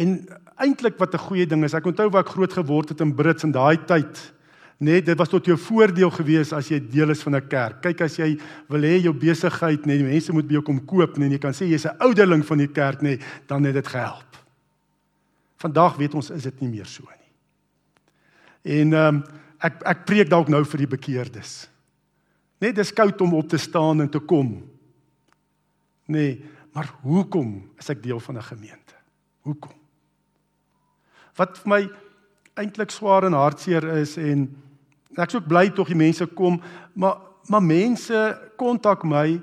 En 0.00 0.16
eintlik 0.64 0.98
wat 0.98 1.14
'n 1.14 1.26
goeie 1.28 1.46
ding 1.46 1.64
is, 1.64 1.74
ek 1.74 1.86
onthou 1.86 2.08
waar 2.10 2.24
ek 2.24 2.34
groot 2.34 2.52
geword 2.52 2.88
het 2.88 3.00
in 3.00 3.14
Brits 3.14 3.44
in 3.44 3.52
daai 3.52 3.76
tyd, 3.84 4.32
net 4.80 5.04
dit 5.10 5.18
was 5.18 5.28
tot 5.28 5.44
jou 5.44 5.58
voordeel 5.60 6.10
gewees 6.14 6.54
as 6.56 6.70
jy 6.72 6.78
deel 6.80 7.12
is 7.12 7.22
van 7.22 7.36
'n 7.36 7.48
kerk. 7.48 7.82
Kyk 7.82 8.00
as 8.00 8.16
jy 8.16 8.38
wil 8.68 8.80
hê 8.80 9.02
jou 9.02 9.12
besigheid, 9.12 9.86
net 9.86 10.00
mense 10.00 10.32
moet 10.32 10.48
by 10.48 10.54
jou 10.54 10.62
kom 10.62 10.80
koop, 10.86 11.18
net 11.18 11.32
jy 11.32 11.38
kan 11.38 11.52
sê 11.52 11.68
jy's 11.68 11.84
'n 11.84 11.98
ouderling 12.00 12.44
van 12.44 12.58
die 12.58 12.68
kerk, 12.68 13.02
net 13.02 13.22
dan 13.46 13.64
het 13.64 13.74
dit 13.74 13.86
gehelp. 13.86 14.36
Vandag 15.58 15.96
weet 15.96 16.14
ons 16.14 16.30
is 16.30 16.42
dit 16.42 16.60
nie 16.60 16.68
meer 16.70 16.86
so 16.86 17.02
nie. 17.02 18.78
En 18.80 18.92
ehm 18.92 19.14
um, 19.16 19.24
ek 19.60 19.82
ek 19.84 20.06
preek 20.06 20.30
dalk 20.30 20.48
nou 20.48 20.64
vir 20.64 20.78
die 20.78 20.96
bekeerdes. 20.96 21.68
Net 22.60 22.74
dis 22.74 22.92
koud 22.92 23.20
om 23.20 23.34
op 23.34 23.48
te 23.48 23.58
staan 23.58 24.00
en 24.00 24.08
te 24.08 24.18
kom. 24.18 24.70
Nee, 26.06 26.44
maar 26.72 26.88
hoekom 27.02 27.70
is 27.78 27.90
ek 27.90 28.02
deel 28.02 28.20
van 28.20 28.36
'n 28.36 28.42
gemeente? 28.42 28.94
Hoekom? 29.42 29.76
Wat 31.36 31.58
vir 31.58 31.68
my 31.68 31.90
eintlik 32.54 32.90
swaar 32.90 33.24
en 33.24 33.32
hartseer 33.32 33.84
is 34.00 34.16
en 34.16 34.48
ek's 35.16 35.34
ook 35.34 35.48
bly 35.48 35.70
tog 35.70 35.88
die 35.90 35.98
mense 35.98 36.26
kom, 36.26 36.60
maar 36.94 37.26
maar 37.50 37.62
mense 37.62 38.38
kontak 38.56 39.02
my 39.02 39.40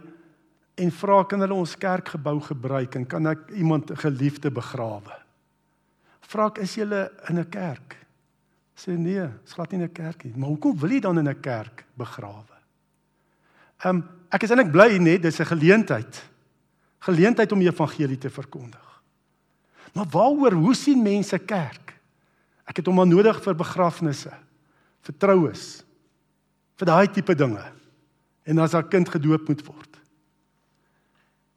en 0.78 0.92
vra 0.92 1.24
kan 1.28 1.42
hulle 1.44 1.54
ons 1.58 1.74
kerkgebou 1.76 2.38
gebruik 2.46 2.96
en 2.96 3.08
kan 3.10 3.26
ek 3.28 3.50
iemand 3.58 3.92
geliefde 4.00 4.52
begrawe? 4.54 5.18
Vra 6.22 6.46
ek 6.48 6.62
is 6.64 6.76
jy 6.78 6.86
in 7.30 7.40
'n 7.40 7.50
kerk? 7.50 7.98
Sê 8.78 8.94
nee, 8.98 9.28
is 9.44 9.54
glad 9.54 9.72
nie 9.72 9.84
'n 9.84 9.92
kerk 9.92 10.24
nie. 10.24 10.34
Maar 10.38 10.50
hoekom 10.50 10.78
wil 10.78 10.90
jy 10.90 11.00
dan 11.00 11.18
in 11.18 11.28
'n 11.28 11.42
kerk 11.42 11.86
begrawe? 11.98 12.58
Ehm 13.84 13.96
um, 13.96 14.04
ek 14.30 14.44
is 14.44 14.52
eintlik 14.52 14.72
bly 14.72 14.98
net 14.98 15.22
dis 15.22 15.40
'n 15.40 15.46
geleentheid. 15.46 16.24
Geleentheid 17.00 17.52
om 17.52 17.60
die 17.60 17.70
evangelie 17.70 18.18
te 18.18 18.30
verkondig. 18.30 19.02
Maar 19.94 20.06
waaroor 20.12 20.54
hoe 20.54 20.76
sien 20.76 21.02
mense 21.02 21.38
kerk? 21.40 21.94
Ek 22.66 22.78
het 22.78 22.86
hom 22.86 22.96
maar 22.96 23.08
nodig 23.08 23.44
vir 23.44 23.56
begrafnisse, 23.56 24.34
vir 25.08 25.16
troues, 25.16 25.66
vir 26.78 26.90
daai 26.90 27.08
tipe 27.08 27.36
dinge. 27.36 27.64
En 28.48 28.60
as 28.60 28.76
'n 28.76 28.90
kind 28.90 29.10
gedoop 29.10 29.48
moet 29.48 29.66
word. 29.66 29.98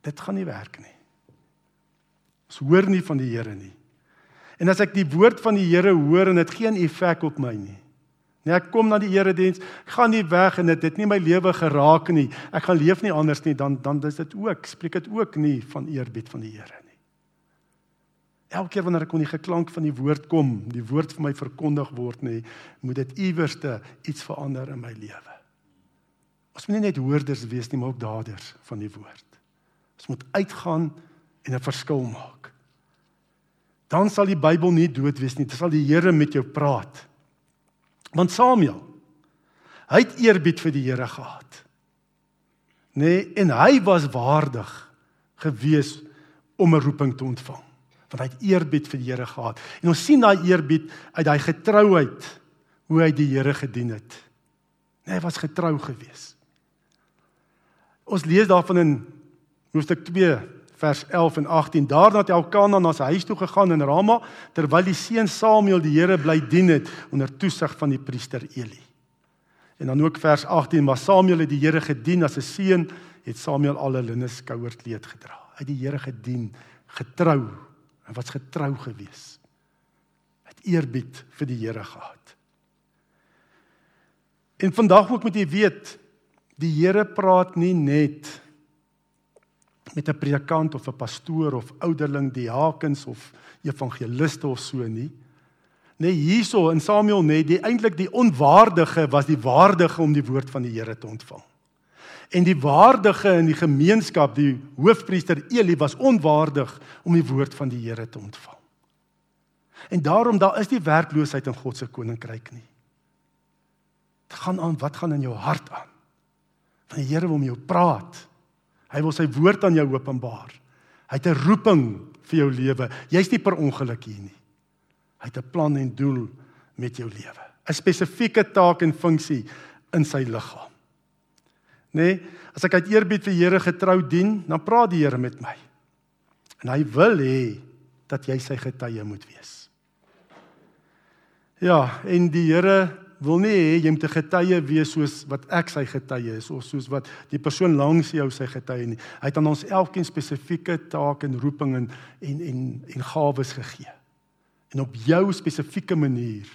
Dit 0.02 0.20
gaan 0.20 0.34
nie 0.34 0.46
werk 0.46 0.78
nie. 0.78 0.96
Ons 2.48 2.58
hoor 2.58 2.88
nie 2.88 3.02
van 3.02 3.18
die 3.18 3.30
Here 3.36 3.54
nie. 3.54 3.72
En 4.58 4.68
as 4.68 4.80
ek 4.80 4.94
die 4.94 5.04
woord 5.04 5.40
van 5.40 5.54
die 5.54 5.68
Here 5.68 5.94
hoor 5.94 6.28
en 6.28 6.36
dit 6.36 6.50
geen 6.50 6.76
effek 6.76 7.22
op 7.22 7.38
my 7.38 7.54
nie. 7.54 7.78
Nee, 8.44 8.54
ek 8.54 8.70
kom 8.72 8.88
na 8.88 8.98
die 8.98 9.12
Here 9.12 9.34
diens, 9.36 9.60
gaan 9.84 10.10
nie 10.10 10.24
weg 10.24 10.58
en 10.58 10.66
dit 10.66 10.82
het 10.82 10.96
nie 10.96 11.06
my 11.06 11.18
lewe 11.18 11.52
geraak 11.52 12.08
nie. 12.08 12.30
Ek 12.52 12.64
gaan 12.64 12.80
leef 12.80 13.02
nie 13.02 13.12
anders 13.12 13.44
nie, 13.44 13.54
dan 13.54 13.76
dan 13.82 14.00
is 14.08 14.16
dit 14.16 14.34
ook, 14.34 14.66
spreek 14.66 14.92
dit 14.92 15.08
ook 15.12 15.36
nie 15.36 15.60
van 15.60 15.86
eerbied 15.86 16.28
van 16.28 16.40
die 16.40 16.56
Here. 16.56 16.79
Elke 18.50 18.74
keer 18.74 18.82
wanneer 18.82 19.06
ek 19.06 19.12
kon 19.12 19.22
die 19.22 19.30
geklank 19.30 19.70
van 19.70 19.84
die 19.86 19.94
woord 19.94 20.26
kom, 20.30 20.56
die 20.74 20.82
woord 20.82 21.12
vir 21.14 21.22
my 21.28 21.30
verkondig 21.38 21.90
word 21.94 22.22
nie, 22.26 22.40
moet 22.82 22.98
dit 22.98 23.18
iewerste 23.28 23.78
iets 24.10 24.24
verander 24.26 24.72
in 24.74 24.80
my 24.82 24.90
lewe. 24.90 25.36
Ons 26.58 26.66
moet 26.66 26.80
nie 26.80 26.88
net 26.88 26.98
hoorders 26.98 27.46
wees 27.46 27.70
nie, 27.70 27.78
maar 27.78 27.92
ook 27.92 28.02
daders 28.02 28.54
van 28.66 28.82
die 28.82 28.90
woord. 28.90 29.38
Ons 30.00 30.10
moet 30.10 30.24
uitgaan 30.34 30.90
en 31.46 31.54
'n 31.54 31.62
verskil 31.62 32.02
maak. 32.02 32.50
Dan 33.88 34.10
sal 34.10 34.26
die 34.26 34.38
Bybel 34.38 34.70
nie 34.70 34.88
dood 34.88 35.18
wees 35.18 35.38
nie. 35.38 35.46
Dit 35.46 35.58
sal 35.58 35.70
die 35.70 35.84
Here 35.84 36.12
met 36.12 36.32
jou 36.32 36.42
praat. 36.42 37.06
Want 38.12 38.30
Samuel, 38.30 38.82
hy 39.88 39.98
het 39.98 40.18
eerbied 40.18 40.60
vir 40.60 40.72
die 40.72 40.84
Here 40.90 41.06
gehad. 41.06 41.64
Nee, 42.94 43.32
en 43.34 43.50
hy 43.50 43.80
was 43.82 44.06
waardig 44.10 44.70
gewees 45.36 46.02
om 46.56 46.74
'n 46.74 46.80
roeping 46.80 47.16
te 47.16 47.24
ontvang. 47.24 47.69
Want 48.10 48.22
hy 48.24 48.28
het 48.28 48.42
eerbied 48.42 48.88
vir 48.90 48.98
die 48.98 49.10
Here 49.12 49.26
gehad. 49.26 49.60
En 49.82 49.92
ons 49.92 50.04
sien 50.04 50.20
daai 50.20 50.42
eerbied 50.48 50.90
uit 51.14 51.26
daai 51.26 51.38
getrouheid 51.38 52.30
hoe 52.90 53.02
hy 53.04 53.10
die 53.14 53.28
Here 53.30 53.54
gedien 53.54 53.94
het. 53.94 54.18
Nee, 55.06 55.14
hy 55.14 55.22
was 55.22 55.38
getrou 55.38 55.76
gewees. 55.78 56.34
Ons 58.10 58.26
lees 58.26 58.48
daarvan 58.50 58.82
in 58.82 58.96
hoofstuk 59.74 60.02
2 60.08 60.34
vers 60.80 61.04
11 61.12 61.36
en 61.42 61.46
18 61.46 61.86
daarna 61.86 62.24
het 62.24 62.32
Elkana 62.32 62.80
na 62.80 62.92
sy 62.96 63.12
huis 63.12 63.26
toe 63.28 63.36
gegaan 63.38 63.74
in 63.74 63.84
Rama 63.84 64.18
terwyl 64.56 64.86
die 64.86 64.96
seun 64.96 65.28
Samuel 65.28 65.82
die 65.84 65.92
Here 65.98 66.16
bly 66.18 66.38
dien 66.50 66.72
het 66.72 66.88
onder 67.12 67.30
toesig 67.30 67.76
van 67.78 67.92
die 67.92 68.00
priester 68.00 68.46
Eli. 68.56 68.80
En 69.80 69.92
dan 69.92 70.02
ook 70.02 70.18
vers 70.20 70.46
18 70.46 70.84
maar 70.84 70.98
Samuel 70.98 71.44
het 71.44 71.52
die 71.52 71.60
Here 71.60 71.80
gedien 71.84 72.24
as 72.24 72.36
'n 72.36 72.42
seun 72.42 72.90
het 73.24 73.38
Samuel 73.38 73.76
al 73.76 73.96
'n 73.96 74.06
linne 74.06 74.28
skouerkleed 74.28 75.06
gedra. 75.06 75.36
Hy 75.54 75.58
het 75.58 75.66
die 75.66 75.80
Here 75.84 75.98
gedien 75.98 76.52
getrou 76.86 77.69
en 78.10 78.16
was 78.18 78.32
getrou 78.34 78.72
gewees. 78.82 79.38
Het 80.50 80.64
eerbied 80.66 81.22
vir 81.38 81.46
die 81.46 81.58
Here 81.62 81.84
gehad. 81.86 82.34
En 84.58 84.74
vandag 84.74 85.12
ook 85.14 85.22
moet 85.28 85.38
jy 85.38 85.46
weet 85.46 85.92
die 86.58 86.72
Here 86.74 87.06
praat 87.06 87.54
nie 87.54 87.72
net 87.74 88.26
met 89.94 90.08
'n 90.08 90.18
predikant 90.18 90.74
of 90.74 90.88
'n 90.88 90.96
pastoor 90.96 91.54
of 91.54 91.72
ouderling, 91.78 92.32
diakens 92.32 93.06
of 93.06 93.32
evangeliste 93.62 94.46
of 94.46 94.58
so 94.58 94.86
nie. 94.86 95.10
Nee, 95.96 96.12
hierso 96.12 96.70
in 96.70 96.80
Samuel 96.80 97.22
net, 97.22 97.46
die 97.46 97.60
eintlik 97.60 97.96
die 97.96 98.12
onwaardige 98.12 99.08
was 99.08 99.26
die 99.26 99.38
waardige 99.38 100.02
om 100.02 100.12
die 100.12 100.24
woord 100.24 100.50
van 100.50 100.62
die 100.62 100.72
Here 100.72 100.98
te 100.98 101.06
ontvang. 101.06 101.42
En 102.30 102.46
die 102.46 102.56
waardige 102.56 103.32
in 103.40 103.48
die 103.50 103.58
gemeenskap, 103.58 104.36
die 104.38 104.54
hoofpriester 104.78 105.42
Eli 105.50 105.74
was 105.76 105.96
onwaardig 105.98 106.70
om 107.02 107.16
die 107.18 107.26
woord 107.26 107.54
van 107.58 107.68
die 107.72 107.82
Here 107.88 108.06
te 108.08 108.18
ontvang. 108.18 108.58
En 109.90 110.02
daarom 110.02 110.38
daar 110.38 110.60
is 110.60 110.70
die 110.70 110.82
werkloosheid 110.82 111.46
in 111.50 111.56
God 111.56 111.76
se 111.76 111.88
koninkryk 111.90 112.52
nie. 112.54 112.66
Dit 114.30 114.38
gaan 114.38 114.60
aan 114.60 114.78
wat 114.78 114.96
gaan 114.96 115.16
in 115.16 115.26
jou 115.26 115.34
hart 115.34 115.70
aan. 115.74 115.90
Van 116.92 117.02
die 117.02 117.08
Here 117.10 117.26
wil 117.26 117.40
met 117.42 117.50
jou 117.50 117.58
praat. 117.58 118.26
Hy 118.94 119.02
wil 119.02 119.14
sy 119.14 119.26
woord 119.34 119.66
aan 119.66 119.78
jou 119.78 119.88
openbaar. 119.90 120.54
Hy 121.10 121.18
het 121.18 121.26
'n 121.26 121.42
roeping 121.46 121.82
vir 122.22 122.38
jou 122.38 122.50
lewe. 122.50 122.90
Jy's 123.10 123.30
nie 123.30 123.38
per 123.38 123.58
ongeluk 123.58 124.04
hier 124.04 124.22
nie. 124.22 124.38
Hy 125.18 125.26
het 125.26 125.38
'n 125.38 125.50
plan 125.50 125.76
en 125.76 125.94
doel 125.94 126.28
met 126.76 126.96
jou 126.96 127.08
lewe. 127.08 127.44
'n 127.68 127.74
Spesifieke 127.74 128.52
taak 128.52 128.82
en 128.82 128.92
funksie 128.92 129.44
in 129.92 130.04
sy 130.04 130.24
liggaam. 130.24 130.69
Nê? 131.92 132.02
Nee, 132.02 132.20
as 132.54 132.64
ek 132.66 132.78
uit 132.80 132.90
eerbied 132.92 133.24
vir 133.26 133.34
Here 133.34 133.60
getrou 133.62 134.00
dien, 134.02 134.40
dan 134.46 134.62
praat 134.62 134.92
die 134.92 135.02
Here 135.04 135.18
met 135.18 135.38
my. 135.42 135.56
En 136.62 136.72
hy 136.74 136.82
wil 136.84 137.22
hê 137.22 137.42
dat 138.10 138.26
jy 138.28 138.38
sy 138.42 138.56
getuie 138.60 139.04
moet 139.06 139.22
wees. 139.30 139.70
Ja, 141.60 142.00
en 142.08 142.28
die 142.32 142.48
Here 142.50 142.90
wil 143.20 143.40
nie 143.42 143.52
hê 143.52 143.76
jy 143.84 143.90
moet 143.92 144.04
'n 144.04 144.16
getuie 144.16 144.60
wees 144.64 144.92
soos 144.92 145.24
wat 145.28 145.44
ek 145.52 145.68
sy 145.68 145.84
getuie 145.84 146.36
is 146.36 146.50
of 146.50 146.64
soos 146.64 146.88
wat 146.88 147.06
die 147.30 147.38
persoon 147.38 147.76
langs 147.76 148.12
jou 148.12 148.30
sy 148.30 148.46
getuie 148.46 148.86
nie. 148.86 148.98
Hy 149.20 149.28
het 149.28 149.36
aan 149.36 149.46
ons 149.46 149.64
elkeen 149.64 150.04
spesifieke 150.04 150.88
take 150.88 151.26
en 151.26 151.40
roeping 151.40 151.76
en 151.76 151.90
en 152.20 152.40
en, 152.40 152.84
en 152.94 153.02
gawes 153.02 153.52
gegee. 153.52 153.92
En 154.72 154.80
op 154.80 154.94
jou 154.94 155.32
spesifieke 155.32 155.96
manier 155.96 156.46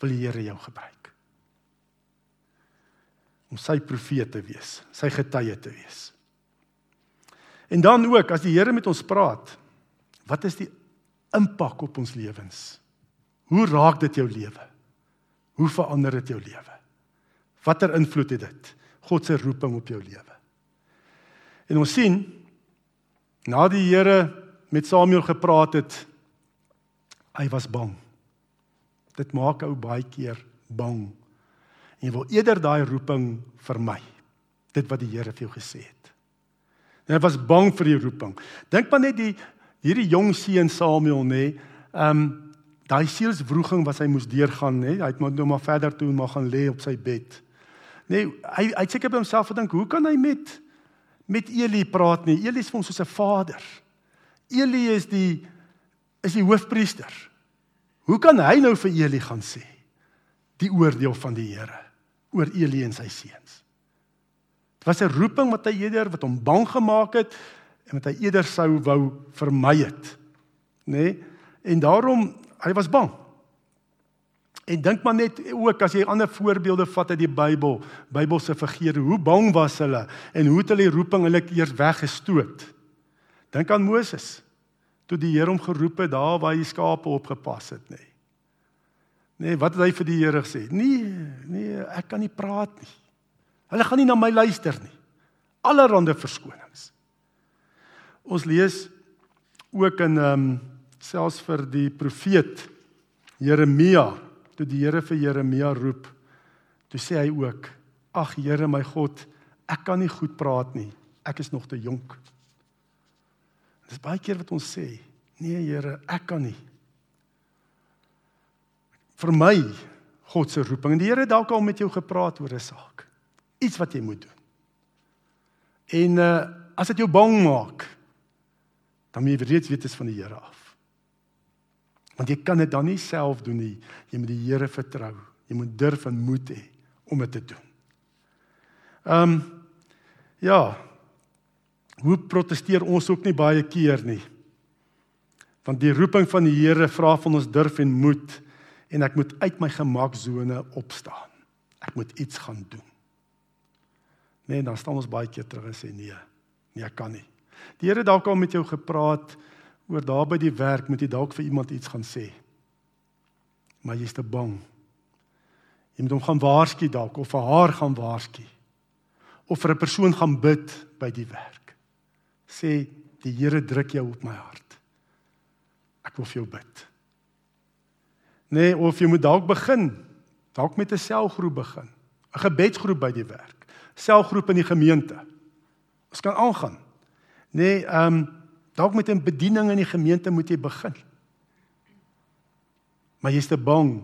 wil 0.00 0.10
die 0.10 0.26
Here 0.26 0.42
jou 0.42 0.56
gebruik. 0.56 0.99
Om 3.50 3.58
sy 3.58 3.80
profeet 3.82 4.30
te 4.32 4.42
wees, 4.46 4.80
sy 4.94 5.10
getuie 5.10 5.56
te 5.58 5.72
wees. 5.74 6.10
En 7.70 7.82
dan 7.82 8.06
ook 8.06 8.30
as 8.34 8.42
die 8.42 8.54
Here 8.56 8.72
met 8.74 8.86
ons 8.90 9.02
praat, 9.06 9.56
wat 10.30 10.44
is 10.46 10.58
die 10.58 10.68
impak 11.36 11.82
op 11.86 11.98
ons 12.02 12.14
lewens? 12.18 12.80
Hoe 13.50 13.66
raak 13.66 14.00
dit 14.02 14.20
jou 14.20 14.26
lewe? 14.30 14.66
Hoe 15.58 15.70
verander 15.70 16.20
dit 16.20 16.34
jou 16.34 16.40
lewe? 16.40 16.76
Watter 17.66 17.94
invloed 17.98 18.34
het 18.34 18.44
dit? 18.46 18.74
God 19.10 19.26
se 19.26 19.38
roeping 19.38 19.74
op 19.78 19.90
jou 19.90 19.98
lewe. 20.02 20.36
En 21.70 21.78
ons 21.82 21.92
sien 21.94 22.22
na 23.50 23.66
die 23.70 23.86
Here 23.88 24.22
met 24.74 24.86
Samuel 24.86 25.22
gepraat 25.26 25.78
het, 25.78 25.96
hy 27.38 27.46
was 27.50 27.68
bang. 27.70 27.94
Dit 29.18 29.34
maak 29.36 29.62
ou 29.66 29.74
baie 29.78 30.04
keer 30.10 30.38
bang. 30.66 31.08
En 32.00 32.08
jy 32.08 32.12
wil 32.14 32.28
eerder 32.32 32.60
daai 32.60 32.84
roeping 32.88 33.40
vermy. 33.60 33.98
Dit 34.72 34.88
wat 34.88 35.02
die 35.02 35.10
Here 35.12 35.32
vir 35.32 35.46
jou 35.46 35.52
gesê 35.52 35.82
het. 35.84 36.12
En 37.06 37.16
hy 37.16 37.20
was 37.24 37.36
bang 37.36 37.72
vir 37.76 37.90
die 37.90 37.98
roeping. 38.00 38.36
Dink 38.72 38.88
maar 38.90 39.02
net 39.02 39.18
die 39.18 39.34
hierdie 39.84 40.08
jong 40.12 40.32
seun 40.36 40.70
Samuel 40.72 41.24
nê, 41.26 41.44
ehm 41.92 42.22
um, 42.22 42.30
daai 42.90 43.06
sielswroging 43.06 43.84
wat 43.86 44.00
hy 44.02 44.08
moes 44.10 44.24
deurgaan, 44.26 44.80
nê? 44.82 44.96
Hy 44.98 45.12
het 45.12 45.20
maar 45.22 45.30
nou 45.30 45.44
maar 45.46 45.62
verder 45.62 45.92
toe 45.94 46.08
maar 46.10 46.32
gaan 46.32 46.48
lê 46.50 46.64
op 46.66 46.80
sy 46.82 46.96
bed. 46.98 47.36
Nee, 48.10 48.24
hy 48.56 48.64
hy 48.72 48.86
seker 48.90 49.12
by 49.12 49.20
homself 49.20 49.52
gedink, 49.52 49.70
hoe 49.70 49.86
kan 49.86 50.08
hy 50.10 50.16
met 50.18 50.56
met 51.30 51.46
Eli 51.54 51.84
praat 51.86 52.24
nie? 52.26 52.40
Eli 52.42 52.58
is 52.58 52.70
vir 52.72 52.80
hom 52.80 52.86
soos 52.86 52.98
'n 52.98 53.06
vader. 53.06 53.62
Eli 54.50 54.88
is 54.90 55.06
die 55.06 55.46
is 56.22 56.34
die 56.34 56.42
hoofpriester. 56.42 57.12
Hoe 58.10 58.18
kan 58.18 58.38
hy 58.38 58.58
nou 58.58 58.74
vir 58.74 58.90
Eli 58.90 59.20
gaan 59.20 59.42
sê 59.42 59.62
die 60.58 60.70
oordeel 60.70 61.14
van 61.14 61.34
die 61.34 61.54
Here 61.54 61.89
oor 62.30 62.50
Eli 62.54 62.84
en 62.84 62.94
sy 62.94 63.08
seuns? 63.08 63.60
Dit 64.80 64.88
was 64.88 65.00
'n 65.02 65.12
roeping 65.12 65.50
wat 65.50 65.64
hy 65.64 65.72
eerder 65.82 66.10
wat 66.10 66.22
hom 66.22 66.42
bang 66.42 66.68
gemaak 66.68 67.14
het 67.14 67.36
en 67.86 68.00
wat 68.00 68.04
hy 68.04 68.16
eerder 68.20 68.44
sou 68.44 68.78
wou 68.80 69.12
vermy 69.32 69.76
het. 69.76 70.16
Nê? 70.86 70.96
Nee? 70.96 71.24
En 71.62 71.80
daarom 71.80 72.34
hy 72.64 72.72
was 72.72 72.88
bang. 72.88 73.10
En 74.64 74.80
dink 74.80 75.02
maar 75.02 75.14
net 75.14 75.40
ook 75.52 75.82
as 75.82 75.92
jy 75.92 76.04
ander 76.04 76.28
voorbeelde 76.28 76.86
vat 76.86 77.10
uit 77.10 77.18
die 77.18 77.28
Bybel, 77.28 77.80
Bybelse 78.08 78.54
figure, 78.54 79.00
hoe 79.00 79.18
bang 79.18 79.52
was 79.52 79.78
hulle 79.78 80.06
en 80.32 80.46
hoe 80.46 80.58
het 80.58 80.68
hulle 80.68 80.86
die 80.86 80.94
roeping 80.94 81.26
hulle 81.26 81.42
eers 81.50 81.72
weggestoot? 81.72 82.74
Dink 83.50 83.70
aan 83.70 83.82
Moses. 83.82 84.42
toe 85.10 85.18
die 85.18 85.32
Here 85.34 85.50
hom 85.50 85.58
geroep 85.58 86.04
het 86.04 86.12
daar 86.12 86.38
waar 86.38 86.54
hy 86.54 86.62
skape 86.62 87.10
opgepas 87.10 87.72
het, 87.74 87.82
nê. 87.90 87.98
Nee, 87.98 88.09
wat 89.40 89.72
het 89.76 89.86
hy 89.86 89.92
vir 89.96 90.08
die 90.08 90.18
Here 90.20 90.42
gesê? 90.44 90.66
Nee, 90.68 91.04
nee, 91.48 91.76
ek 91.96 92.10
kan 92.12 92.20
nie 92.20 92.28
praat 92.28 92.74
nie. 92.82 92.90
Hulle 93.72 93.86
gaan 93.86 94.00
nie 94.02 94.08
na 94.08 94.16
my 94.18 94.28
luister 94.34 94.76
nie. 94.82 94.92
Allerhande 95.64 96.12
verskonings. 96.16 96.90
Ons 98.28 98.44
lees 98.48 98.84
ook 99.72 100.02
in 100.04 100.18
ehm 100.18 100.44
um, 100.44 100.50
selfs 101.00 101.38
vir 101.40 101.62
die 101.72 101.88
profeet 101.88 102.66
Jeremia, 103.40 104.10
toe 104.52 104.66
die 104.68 104.82
Here 104.82 105.00
vir 105.00 105.16
Jeremia 105.16 105.70
roep, 105.72 106.04
toe 106.92 107.00
sê 107.00 107.16
hy 107.22 107.30
ook: 107.32 107.70
"Ag 108.12 108.36
Here 108.36 108.68
my 108.68 108.82
God, 108.84 109.24
ek 109.66 109.86
kan 109.86 109.98
nie 109.98 110.12
goed 110.12 110.36
praat 110.36 110.74
nie. 110.74 110.90
Ek 111.24 111.40
is 111.40 111.52
nog 111.52 111.66
te 111.66 111.80
jonk." 111.80 112.18
Dis 113.88 113.98
baie 113.98 114.18
keer 114.18 114.36
wat 114.36 114.52
ons 114.52 114.76
sê, 114.76 115.00
"Nee 115.40 115.64
Here, 115.64 116.00
ek 116.06 116.26
kan 116.26 116.42
nie." 116.42 116.69
Vir 119.20 119.32
my 119.36 119.56
God 120.32 120.52
se 120.52 120.62
roeping 120.64 120.94
en 120.94 121.02
die 121.02 121.10
Here 121.10 121.26
dalk 121.28 121.50
al 121.52 121.64
met 121.64 121.80
jou 121.82 121.90
gepraat 121.90 122.40
oor 122.40 122.54
'n 122.54 122.60
saak. 122.60 123.06
Iets 123.60 123.76
wat 123.76 123.92
jy 123.92 124.00
moet 124.00 124.22
doen. 124.22 124.38
En 125.86 126.18
uh 126.18 126.56
as 126.80 126.88
dit 126.88 126.98
jou 126.98 127.08
bang 127.08 127.42
maak, 127.44 127.84
dan 129.12 129.22
moet 129.22 129.36
jy 129.36 129.46
reeds 129.46 129.68
weet 129.68 129.82
dit 129.82 129.90
is 129.90 129.94
van 129.94 130.06
die 130.06 130.22
Here 130.22 130.34
af. 130.34 130.76
Want 132.16 132.28
jy 132.28 132.36
kan 132.42 132.58
dit 132.58 132.70
dan 132.70 132.84
nie 132.84 132.98
self 132.98 133.42
doen 133.42 133.56
nie. 133.56 133.78
Jy 134.10 134.18
moet 134.18 134.28
die 134.28 134.44
Here 134.46 134.68
vertrou. 134.68 135.14
Jy 135.46 135.56
moet 135.56 135.78
durf 135.78 136.06
en 136.06 136.18
moed 136.18 136.50
hê 136.50 136.62
om 137.04 137.18
dit 137.18 137.32
te 137.32 137.44
doen. 137.44 137.64
Ehm 139.04 139.32
um, 139.32 139.42
ja. 140.40 140.76
Hoe 142.00 142.16
protesteer 142.16 142.82
ons 142.82 143.10
ook 143.10 143.24
nie 143.24 143.34
baie 143.36 143.62
keer 143.62 144.00
nie. 144.04 144.22
Want 145.64 145.80
die 145.80 145.92
roeping 145.92 146.28
van 146.28 146.44
die 146.44 146.54
Here 146.54 146.88
vra 146.88 147.16
van 147.16 147.34
ons 147.34 147.50
durf 147.50 147.78
en 147.78 147.92
moed 147.92 148.40
en 148.90 149.06
ek 149.06 149.16
moet 149.18 149.34
uit 149.38 149.60
my 149.62 149.68
gemaksone 149.70 150.62
opstaan. 150.78 151.30
Ek 151.80 151.94
moet 151.94 152.10
iets 152.18 152.38
gaan 152.42 152.64
doen. 152.68 152.86
Nee, 154.50 154.62
dan 154.66 154.76
staan 154.76 154.98
ons 154.98 155.08
baie 155.08 155.30
keer 155.30 155.46
terug 155.46 155.70
en 155.70 155.76
sê 155.76 155.92
nee. 155.94 156.16
Nee, 156.74 156.84
ek 156.84 156.96
kan 156.98 157.12
nie. 157.14 157.24
Die 157.78 157.90
Here 157.90 158.02
dalk 158.06 158.26
al 158.26 158.38
met 158.40 158.52
jou 158.56 158.64
gepraat 158.66 159.36
oor 159.90 160.04
daar 160.06 160.26
by 160.26 160.38
die 160.38 160.52
werk, 160.54 160.88
moet 160.90 161.02
jy 161.02 161.10
dalk 161.10 161.34
vir 161.36 161.46
iemand 161.46 161.70
iets 161.74 161.90
gaan 161.90 162.04
sê. 162.06 162.28
Maar 163.86 163.98
jy's 163.98 164.14
te 164.14 164.22
bang. 164.26 164.56
Jy 165.96 166.06
moet 166.06 166.14
hom 166.14 166.26
gaan 166.26 166.42
waarsku 166.42 166.88
dalk 166.90 167.18
of 167.22 167.30
vir 167.30 167.46
haar 167.46 167.74
gaan 167.78 167.96
waarsku. 167.98 168.44
Of 169.50 169.58
vir 169.60 169.74
'n 169.74 169.82
persoon 169.82 170.14
gaan 170.14 170.40
bid 170.40 170.70
by 170.98 171.10
die 171.10 171.26
werk. 171.26 171.74
Sê 172.46 172.86
die 173.22 173.32
Here 173.32 173.60
druk 173.60 173.92
jou 173.92 174.10
op 174.10 174.22
my 174.24 174.34
hart. 174.34 174.78
Ek 176.04 176.16
wil 176.16 176.26
vir 176.26 176.42
jou 176.42 176.46
bid. 176.46 176.89
Nee, 178.50 178.74
of 178.76 178.98
jy 178.98 179.06
moet 179.06 179.22
dalk 179.22 179.46
begin, 179.46 179.92
dalk 180.58 180.76
met 180.76 180.92
'n 180.92 180.98
selgroep 180.98 181.54
begin. 181.54 181.88
'n 182.34 182.38
Gebedsgroep 182.38 183.00
by 183.00 183.12
die 183.12 183.24
werk. 183.24 183.66
Selgroep 183.94 184.48
in 184.50 184.54
die 184.54 184.64
gemeente. 184.64 185.18
Ons 186.10 186.20
kan 186.20 186.34
aangaan. 186.34 186.78
Nee, 187.50 187.86
ehm 187.86 188.14
um, 188.14 188.28
dalk 188.74 188.94
met 188.94 189.08
'n 189.08 189.22
bediening 189.22 189.70
in 189.70 189.76
die 189.76 189.84
gemeente 189.84 190.30
moet 190.30 190.48
jy 190.48 190.58
begin. 190.58 190.94
Maar 193.20 193.32
jy's 193.32 193.46
te 193.46 193.56
bang. 193.56 194.02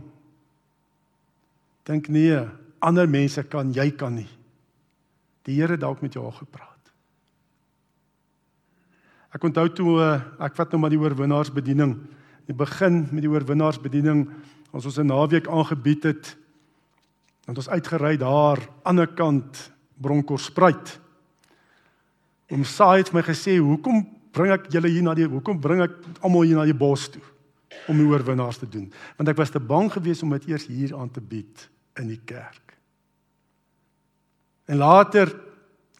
Dink 1.82 2.09
nee, 2.09 2.40
ander 2.78 3.09
mense 3.09 3.42
kan, 3.42 3.72
jy 3.72 3.90
kan 3.90 4.14
nie. 4.14 4.28
Die 5.42 5.61
Here 5.61 5.76
dalk 5.76 6.00
met 6.00 6.12
jou 6.12 6.24
al 6.24 6.32
gepraat. 6.32 6.92
Ek 9.30 9.44
onthou 9.44 9.68
toe 9.72 10.00
eh, 10.00 10.20
ek 10.46 10.54
vat 10.56 10.70
nou 10.70 10.80
maar 10.80 10.90
die 10.90 11.00
oorwinnaarsbediening. 11.00 11.96
Die 12.46 12.54
begin 12.54 13.06
met 13.11 13.24
die 13.24 13.30
oorwinnaarsbediening 13.30 14.26
ons 14.70 14.85
ons 14.87 14.98
'n 14.98 15.06
naweek 15.06 15.48
aangebied 15.48 16.02
het. 16.02 16.37
Want 17.46 17.59
ons 17.59 17.68
uitgery 17.68 18.16
daar 18.16 18.59
aan 18.82 18.96
die 18.96 19.06
kant 19.06 19.72
Bronkhorstspruit. 20.00 21.00
Om 22.50 22.64
saai 22.64 22.98
het 22.98 23.12
my 23.12 23.22
gesê, 23.22 23.59
"Hoekom 23.59 24.06
bring 24.30 24.52
ek 24.52 24.70
julle 24.70 24.88
hier 24.88 25.02
na 25.02 25.14
die 25.14 25.26
hoekom 25.26 25.61
bring 25.61 25.80
ek 25.82 25.92
almal 26.20 26.42
hier 26.42 26.56
na 26.56 26.64
die 26.64 26.74
bos 26.74 27.09
toe 27.09 27.22
om 27.88 27.96
die 27.96 28.06
oorwinnaars 28.06 28.59
te 28.59 28.68
doen?" 28.68 28.92
Want 29.16 29.28
ek 29.28 29.37
was 29.37 29.50
te 29.50 29.61
bang 29.61 29.92
geweest 29.92 30.22
om 30.22 30.30
dit 30.30 30.48
eers 30.48 30.66
hier 30.66 30.96
aan 30.96 31.11
te 31.11 31.20
bied 31.20 31.68
in 31.96 32.09
die 32.09 32.20
kerk. 32.24 32.76
En 34.66 34.76
later 34.76 35.35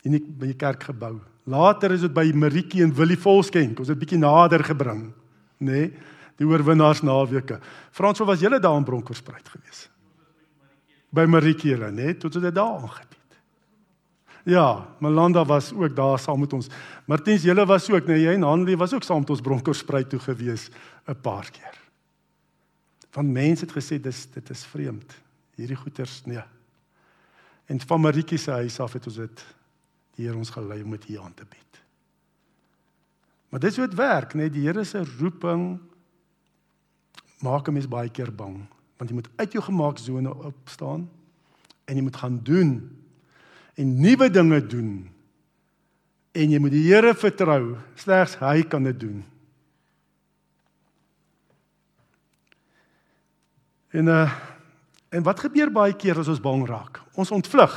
in 0.02 0.12
die 0.12 0.20
by 0.20 0.46
die 0.46 0.54
kerk 0.54 0.82
gebou. 0.82 1.20
Later 1.44 1.92
is 1.92 2.00
dit 2.00 2.14
by 2.14 2.32
Maritjie 2.35 2.82
en 2.82 2.94
Willie 2.94 3.18
Volskenk. 3.18 3.78
Ons 3.78 3.88
het 3.88 3.98
bietjie 3.98 4.18
nader 4.18 4.64
gebring, 4.64 5.12
nê? 5.59 5.70
Nee, 5.70 5.92
die 6.37 6.46
oorwinnaars 6.46 7.03
naweke. 7.03 7.61
Frans, 7.90 8.18
was 8.18 8.40
julle 8.40 8.61
daar 8.61 8.77
in 8.77 8.85
Bronkhorstspruit 8.85 9.49
geweest? 9.49 9.90
By 11.11 11.25
Maritjie, 11.25 11.77
nê? 11.77 11.90
Nee, 11.92 12.16
tot 12.16 12.33
dit 12.33 12.55
daar 12.55 12.81
aangebied. 12.83 13.16
Ja, 14.46 14.87
Melanda 15.03 15.44
was 15.44 15.72
ook 15.72 15.96
daar 15.96 16.18
saam 16.18 16.40
met 16.40 16.53
ons. 16.53 16.68
Martiens, 17.07 17.42
julle 17.42 17.64
was 17.66 17.88
ook, 17.90 18.07
nee, 18.07 18.20
jy 18.22 18.37
en 18.37 18.46
Hanlie 18.46 18.77
was 18.79 18.94
ook 18.94 19.03
saam 19.03 19.25
met 19.25 19.31
ons 19.35 19.42
bronkhorspruit 19.42 20.11
toe 20.11 20.20
gewees 20.22 20.68
'n 21.09 21.20
paar 21.20 21.51
keer. 21.51 21.75
Van 23.11 23.33
mense 23.33 23.64
het 23.64 23.75
gesê 23.75 24.01
dis 24.01 24.27
dit 24.31 24.51
is 24.51 24.64
vreemd. 24.64 25.14
Hierdie 25.57 25.77
goeters, 25.77 26.25
nee. 26.25 26.42
En 27.66 27.81
van 27.81 28.01
Maritjie 28.01 28.38
se 28.38 28.51
huis 28.51 28.81
af 28.81 28.92
het 28.92 29.07
ons 29.07 29.16
dit 29.16 29.44
die 30.16 30.27
Here 30.27 30.37
ons 30.37 30.51
gelei 30.51 30.83
om 30.83 30.90
dit 30.90 31.05
hier 31.05 31.20
aan 31.20 31.35
te 31.35 31.44
bied. 31.44 31.83
Maar 33.49 33.61
dis 33.61 33.77
hoe 33.77 33.87
dit 33.87 33.96
werk, 33.96 34.35
nee, 34.35 34.51
die 34.51 34.66
Here 34.66 34.85
se 34.85 35.05
roeping 35.18 35.81
maak 37.40 37.68
'n 37.68 37.72
mens 37.72 37.88
baie 37.88 38.09
keer 38.09 38.33
bang, 38.35 38.66
want 38.96 39.11
jy 39.11 39.14
moet 39.14 39.29
uit 39.37 39.53
jou 39.53 39.64
gemaaksone 39.64 40.35
opstaan 40.35 41.09
en 41.85 41.96
jy 41.96 42.03
moet 42.03 42.16
gaan 42.16 42.40
doen 42.42 42.96
en 43.75 44.01
nuwe 44.01 44.31
dinge 44.31 44.66
doen. 44.66 45.11
En 46.33 46.51
jy 46.51 46.59
moet 46.59 46.70
die 46.70 46.85
Here 46.92 47.14
vertrou, 47.14 47.77
slegs 47.94 48.37
hy 48.40 48.62
kan 48.62 48.83
dit 48.83 49.01
doen. 49.01 49.25
En 53.96 54.07
uh 54.07 54.31
en 55.09 55.22
wat 55.22 55.40
gebeur 55.40 55.70
baie 55.72 55.94
keer 55.96 56.18
as 56.18 56.29
ons 56.29 56.40
bang 56.42 56.66
raak? 56.68 56.99
Ons 57.14 57.31
ontvlug. 57.31 57.72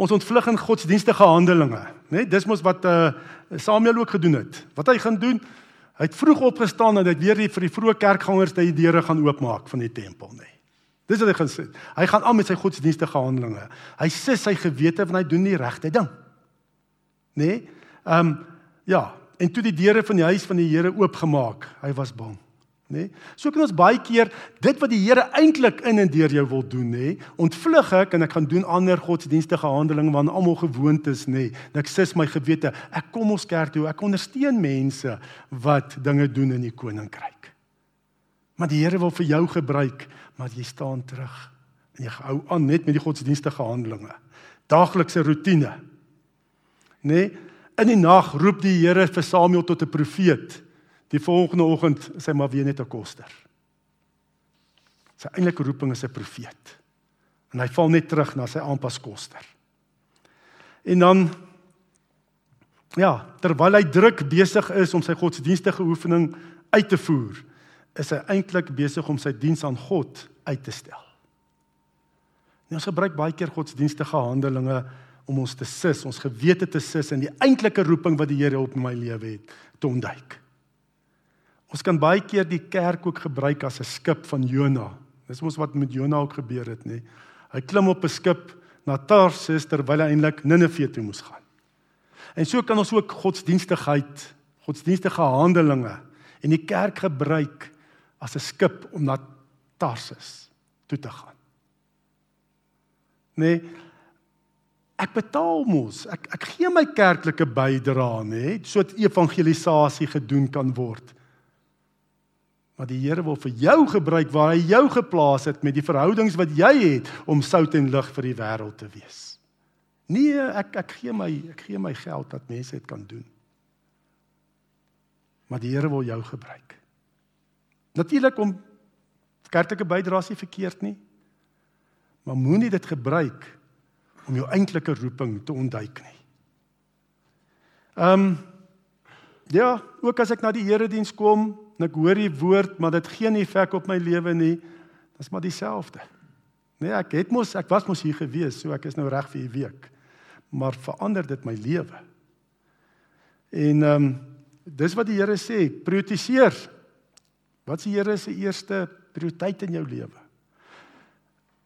Ons 0.00 0.10
ontvlug 0.10 0.46
in 0.50 0.58
godsdienstige 0.58 1.22
handelinge, 1.22 1.76
né? 1.76 1.92
Nee, 2.08 2.26
dis 2.26 2.46
mos 2.48 2.64
wat 2.64 2.84
uh 2.84 3.12
Samuel 3.60 4.00
ook 4.00 4.10
gedoen 4.10 4.32
het. 4.40 4.62
Wat 4.74 4.86
hy 4.86 4.96
gaan 4.98 5.18
doen? 5.20 5.42
Hy 6.02 6.08
het 6.08 6.16
vroeg 6.18 6.40
opgestaan 6.42 6.98
en 6.98 7.06
hy 7.06 7.12
het 7.14 7.20
weer 7.22 7.38
die, 7.38 7.46
vir 7.46 7.68
die 7.68 7.70
vroeë 7.70 7.92
kerkgangers 8.02 8.56
die 8.56 8.72
deure 8.74 9.04
gaan 9.06 9.20
oopmaak 9.22 9.68
van 9.70 9.84
die 9.84 9.92
tempel, 9.94 10.32
né? 10.34 10.42
Nee. 10.42 10.56
Dis 11.06 11.20
wat 11.22 11.30
hy 11.30 11.34
gaan 11.36 11.50
sê. 11.52 11.68
Hy 11.94 12.06
gaan 12.10 12.24
aan 12.26 12.38
met 12.40 12.48
sy 12.50 12.56
godsdienstige 12.58 13.20
handelinge. 13.22 13.68
Hy 14.00 14.08
sê 14.10 14.34
sy 14.34 14.56
gewete 14.58 15.06
want 15.06 15.20
hy 15.20 15.22
doen 15.30 15.46
die 15.46 15.58
regte 15.60 15.92
ding. 15.94 16.08
Nê? 17.38 17.46
Nee? 17.46 17.60
Ehm 18.02 18.32
um, 18.32 18.38
ja, 18.90 19.04
en 19.38 19.50
toe 19.54 19.62
die 19.62 19.74
deure 19.78 20.02
van 20.02 20.18
die 20.18 20.26
huis 20.26 20.42
van 20.48 20.58
die 20.58 20.66
Here 20.66 20.90
oopgemaak, 20.90 21.68
hy 21.84 21.92
was 21.94 22.10
bang. 22.10 22.34
Nê? 22.92 23.06
Nee? 23.06 23.10
So 23.40 23.50
kan 23.50 23.64
ons 23.64 23.72
baie 23.72 23.98
keer 24.04 24.28
dit 24.60 24.80
wat 24.82 24.92
die 24.92 25.00
Here 25.00 25.24
eintlik 25.38 25.80
in 25.88 26.02
en 26.02 26.10
deur 26.12 26.32
jou 26.36 26.44
wil 26.50 26.64
doen, 26.68 26.90
nê, 26.92 27.12
nee? 27.12 27.30
ontvlug 27.40 27.92
ek 28.02 28.16
en 28.18 28.26
ek 28.26 28.36
gaan 28.36 28.48
doen 28.50 28.66
ander 28.68 29.00
godsdienstige 29.00 29.66
handelinge 29.66 30.12
wat 30.12 30.28
almal 30.28 30.58
gewoond 30.60 31.08
is, 31.08 31.24
nê. 31.26 31.48
Nee? 31.48 31.68
Ek 31.80 31.88
sis 31.88 32.12
my 32.18 32.28
gewete, 32.28 32.74
ek 32.92 33.08
kom 33.14 33.32
ons 33.32 33.48
kerk 33.48 33.72
toe, 33.72 33.88
ek 33.88 34.04
ondersteun 34.04 34.60
mense 34.60 35.16
wat 35.64 35.96
dinge 36.04 36.28
doen 36.28 36.52
in 36.58 36.68
die 36.68 36.74
koninkryk. 36.76 37.48
Maar 38.60 38.68
die 38.68 38.84
Here 38.84 39.00
wil 39.00 39.10
vir 39.10 39.32
jou 39.32 39.46
gebruik 39.56 40.06
maar 40.42 40.50
jy 40.56 40.64
staan 40.66 41.04
terug 41.06 41.34
en 41.98 42.06
jy 42.06 42.12
hou 42.24 42.40
aan 42.50 42.64
net 42.66 42.86
met 42.88 42.96
die 42.96 43.02
godsdienstige 43.02 43.62
handelinge. 43.62 44.14
Daaglikse 44.72 45.22
roetine. 45.22 45.74
Nê? 47.04 47.12
Nee, 47.12 47.32
in 47.80 47.88
die 47.88 47.98
nag 48.00 48.32
roep 48.40 48.62
die 48.64 48.78
Here 48.80 49.06
vir 49.06 49.24
Samuel 49.24 49.64
tot 49.64 49.82
'n 49.82 49.90
profeet. 49.90 50.62
Die 51.12 51.20
volgende 51.20 51.66
oggend 51.68 52.08
hy 52.16 52.32
maar 52.32 52.50
weer 52.50 52.64
net 52.64 52.80
'n 52.80 52.88
koster. 52.88 53.28
Sy 55.16 55.28
eintlike 55.36 55.62
roeping 55.62 55.92
is 55.92 56.04
'n 56.04 56.10
profeet. 56.10 56.78
En 57.52 57.60
hy 57.60 57.68
val 57.68 57.88
net 57.88 58.08
terug 58.08 58.34
na 58.36 58.46
sy 58.46 58.58
aanpas 58.58 59.00
koster. 59.00 59.44
En 60.84 60.98
dan 60.98 61.30
ja, 62.96 63.26
terwyl 63.40 63.74
hy 63.74 63.84
druk 63.84 64.28
besig 64.28 64.70
is 64.70 64.94
om 64.94 65.02
sy 65.02 65.14
godsdienstige 65.14 65.82
oefening 65.82 66.34
uit 66.70 66.88
te 66.88 66.98
voer, 66.98 67.44
is 67.94 68.10
hy 68.10 68.20
eintlik 68.28 68.74
besig 68.74 69.08
om 69.08 69.18
sy 69.18 69.32
diens 69.32 69.64
aan 69.64 69.76
God 69.76 70.28
uit 70.44 70.62
te 70.64 70.70
stel. 70.70 71.00
En 72.68 72.76
ons 72.80 72.88
gebruik 72.88 73.16
baie 73.16 73.32
keer 73.32 73.52
godsdienstige 73.52 74.16
handelinge 74.16 74.82
om 75.28 75.38
ons 75.38 75.54
te 75.54 75.64
sis, 75.64 76.04
ons 76.04 76.18
gewete 76.18 76.66
te 76.66 76.80
sis 76.80 77.12
en 77.12 77.20
die 77.20 77.32
eintlike 77.38 77.84
roeping 77.84 78.18
wat 78.18 78.28
die 78.28 78.40
Here 78.42 78.58
op 78.58 78.74
my 78.76 78.94
lewe 78.94 79.36
het 79.36 79.52
te 79.78 79.86
ontduik. 79.86 80.41
Ons 81.72 81.82
kan 81.82 81.96
baie 81.98 82.20
keer 82.20 82.44
die 82.44 82.60
kerk 82.60 83.06
ook 83.06 83.24
gebruik 83.24 83.64
as 83.64 83.80
'n 83.80 83.84
skip 83.84 84.26
van 84.26 84.42
Jona. 84.42 84.92
Dis 85.26 85.40
mos 85.40 85.56
wat 85.56 85.74
met 85.74 85.92
Jona 85.92 86.16
ook 86.16 86.34
gebeur 86.34 86.66
het, 86.66 86.84
nê. 86.84 87.02
Hy 87.52 87.60
klim 87.60 87.88
op 87.88 88.04
'n 88.04 88.08
skip 88.08 88.52
na 88.86 88.96
Tarsus 88.98 89.64
terwyl 89.64 90.00
hy 90.00 90.10
eintlik 90.10 90.44
Ninive 90.44 90.90
toe 90.90 91.02
moes 91.02 91.20
gaan. 91.20 91.42
En 92.36 92.44
so 92.46 92.62
kan 92.62 92.78
ons 92.78 92.92
ook 92.92 93.10
godsdienstigheid 93.10 94.34
godsdienstige 94.66 95.22
handelinge 95.22 95.96
en 96.42 96.50
die 96.50 96.64
kerk 96.64 96.98
gebruik 96.98 97.70
as 98.20 98.36
'n 98.36 98.40
skip 98.40 98.88
om 98.92 99.04
na 99.04 99.18
Tarsus 99.78 100.50
toe 100.86 100.98
te 100.98 101.10
gaan. 101.10 101.34
Nee, 103.34 103.62
ek 104.98 105.14
betaal 105.14 105.64
mos. 105.64 106.06
Ek 106.06 106.28
ek 106.32 106.44
gee 106.44 106.68
my 106.70 106.84
kerklike 106.84 107.46
bydrae, 107.46 108.24
nê, 108.24 108.60
sodat 108.62 108.94
evangelisasie 108.98 110.06
gedoen 110.06 110.50
kan 110.50 110.74
word. 110.74 111.14
Maar 112.80 112.88
die 112.88 113.00
Here 113.02 113.22
wil 113.22 113.36
vir 113.36 113.52
jou 113.60 113.78
gebruik 113.92 114.30
waar 114.32 114.54
hy 114.54 114.62
jou 114.70 114.82
geplaas 114.90 115.44
het 115.50 115.62
met 115.62 115.76
die 115.76 115.84
verhoudings 115.84 116.38
wat 116.40 116.54
jy 116.56 116.72
het 116.80 117.10
om 117.30 117.42
sout 117.44 117.74
en 117.78 117.90
lig 117.92 118.08
vir 118.16 118.30
die 118.30 118.38
wêreld 118.38 118.78
te 118.80 118.88
wees. 118.94 119.20
Nee, 120.12 120.40
ek 120.40 120.76
ek 120.82 120.96
gee 121.00 121.12
my 121.16 121.30
ek 121.52 121.66
gee 121.68 121.78
my 121.80 121.92
geld 121.96 122.32
dat 122.32 122.48
mense 122.50 122.76
dit 122.76 122.86
kan 122.88 123.04
doen. 123.08 123.24
Maar 125.52 125.60
die 125.60 125.74
Here 125.74 125.90
wil 125.92 126.04
jou 126.08 126.20
gebruik. 126.24 126.78
Natuurlik 127.92 128.38
om 128.40 128.54
kerklike 129.52 129.84
bydraes 129.84 130.30
nie 130.32 130.40
verkeerd 130.40 130.80
nie. 130.84 130.96
Maar 132.24 132.38
moenie 132.38 132.70
dit 132.72 132.86
gebruik 132.86 133.44
om 134.30 134.38
jou 134.38 134.46
eintlike 134.54 134.94
roeping 134.94 135.40
te 135.44 135.52
ontduik 135.52 136.00
nie. 136.06 136.18
Ehm 138.00 138.24
um, 138.24 138.32
ja, 139.54 139.82
ook 140.02 140.20
as 140.20 140.30
ek 140.34 140.42
na 140.44 140.52
die 140.54 140.64
erediens 140.70 141.12
kom 141.14 141.52
en 141.78 141.86
ek 141.86 141.96
hoor 141.98 142.18
die 142.18 142.30
woord, 142.30 142.78
maar 142.78 142.94
dit 142.94 143.08
geen 143.18 143.36
effek 143.40 143.74
op 143.74 143.88
my 143.90 143.98
lewe 144.00 144.34
nie, 144.34 144.56
dis 145.18 145.30
maar 145.32 145.44
dieselfde. 145.44 146.00
Nee, 146.82 146.92
ek 146.96 147.14
het 147.18 147.32
mos 147.34 147.54
ek 147.58 147.70
was 147.70 147.86
mos 147.86 148.02
hier 148.02 148.16
gewees, 148.18 148.60
so 148.62 148.74
ek 148.74 148.88
is 148.90 148.96
nou 148.98 149.08
reg 149.10 149.28
vir 149.30 149.42
'n 149.42 149.52
week. 149.52 149.90
Maar 150.50 150.74
verander 150.74 151.26
dit 151.26 151.44
my 151.44 151.54
lewe. 151.54 151.98
En 153.50 153.82
ehm 153.82 154.04
um, 154.04 154.20
dis 154.64 154.94
wat 154.94 155.06
die 155.06 155.18
Here 155.18 155.36
sê, 155.36 155.68
prioritiseer. 155.70 156.54
Wat 157.66 157.78
is 157.78 157.84
die 157.84 157.96
Here 157.96 158.16
se 158.16 158.30
eerste 158.30 158.88
prioriteit 159.12 159.62
in 159.62 159.72
jou 159.72 159.84
lewe? 159.84 160.20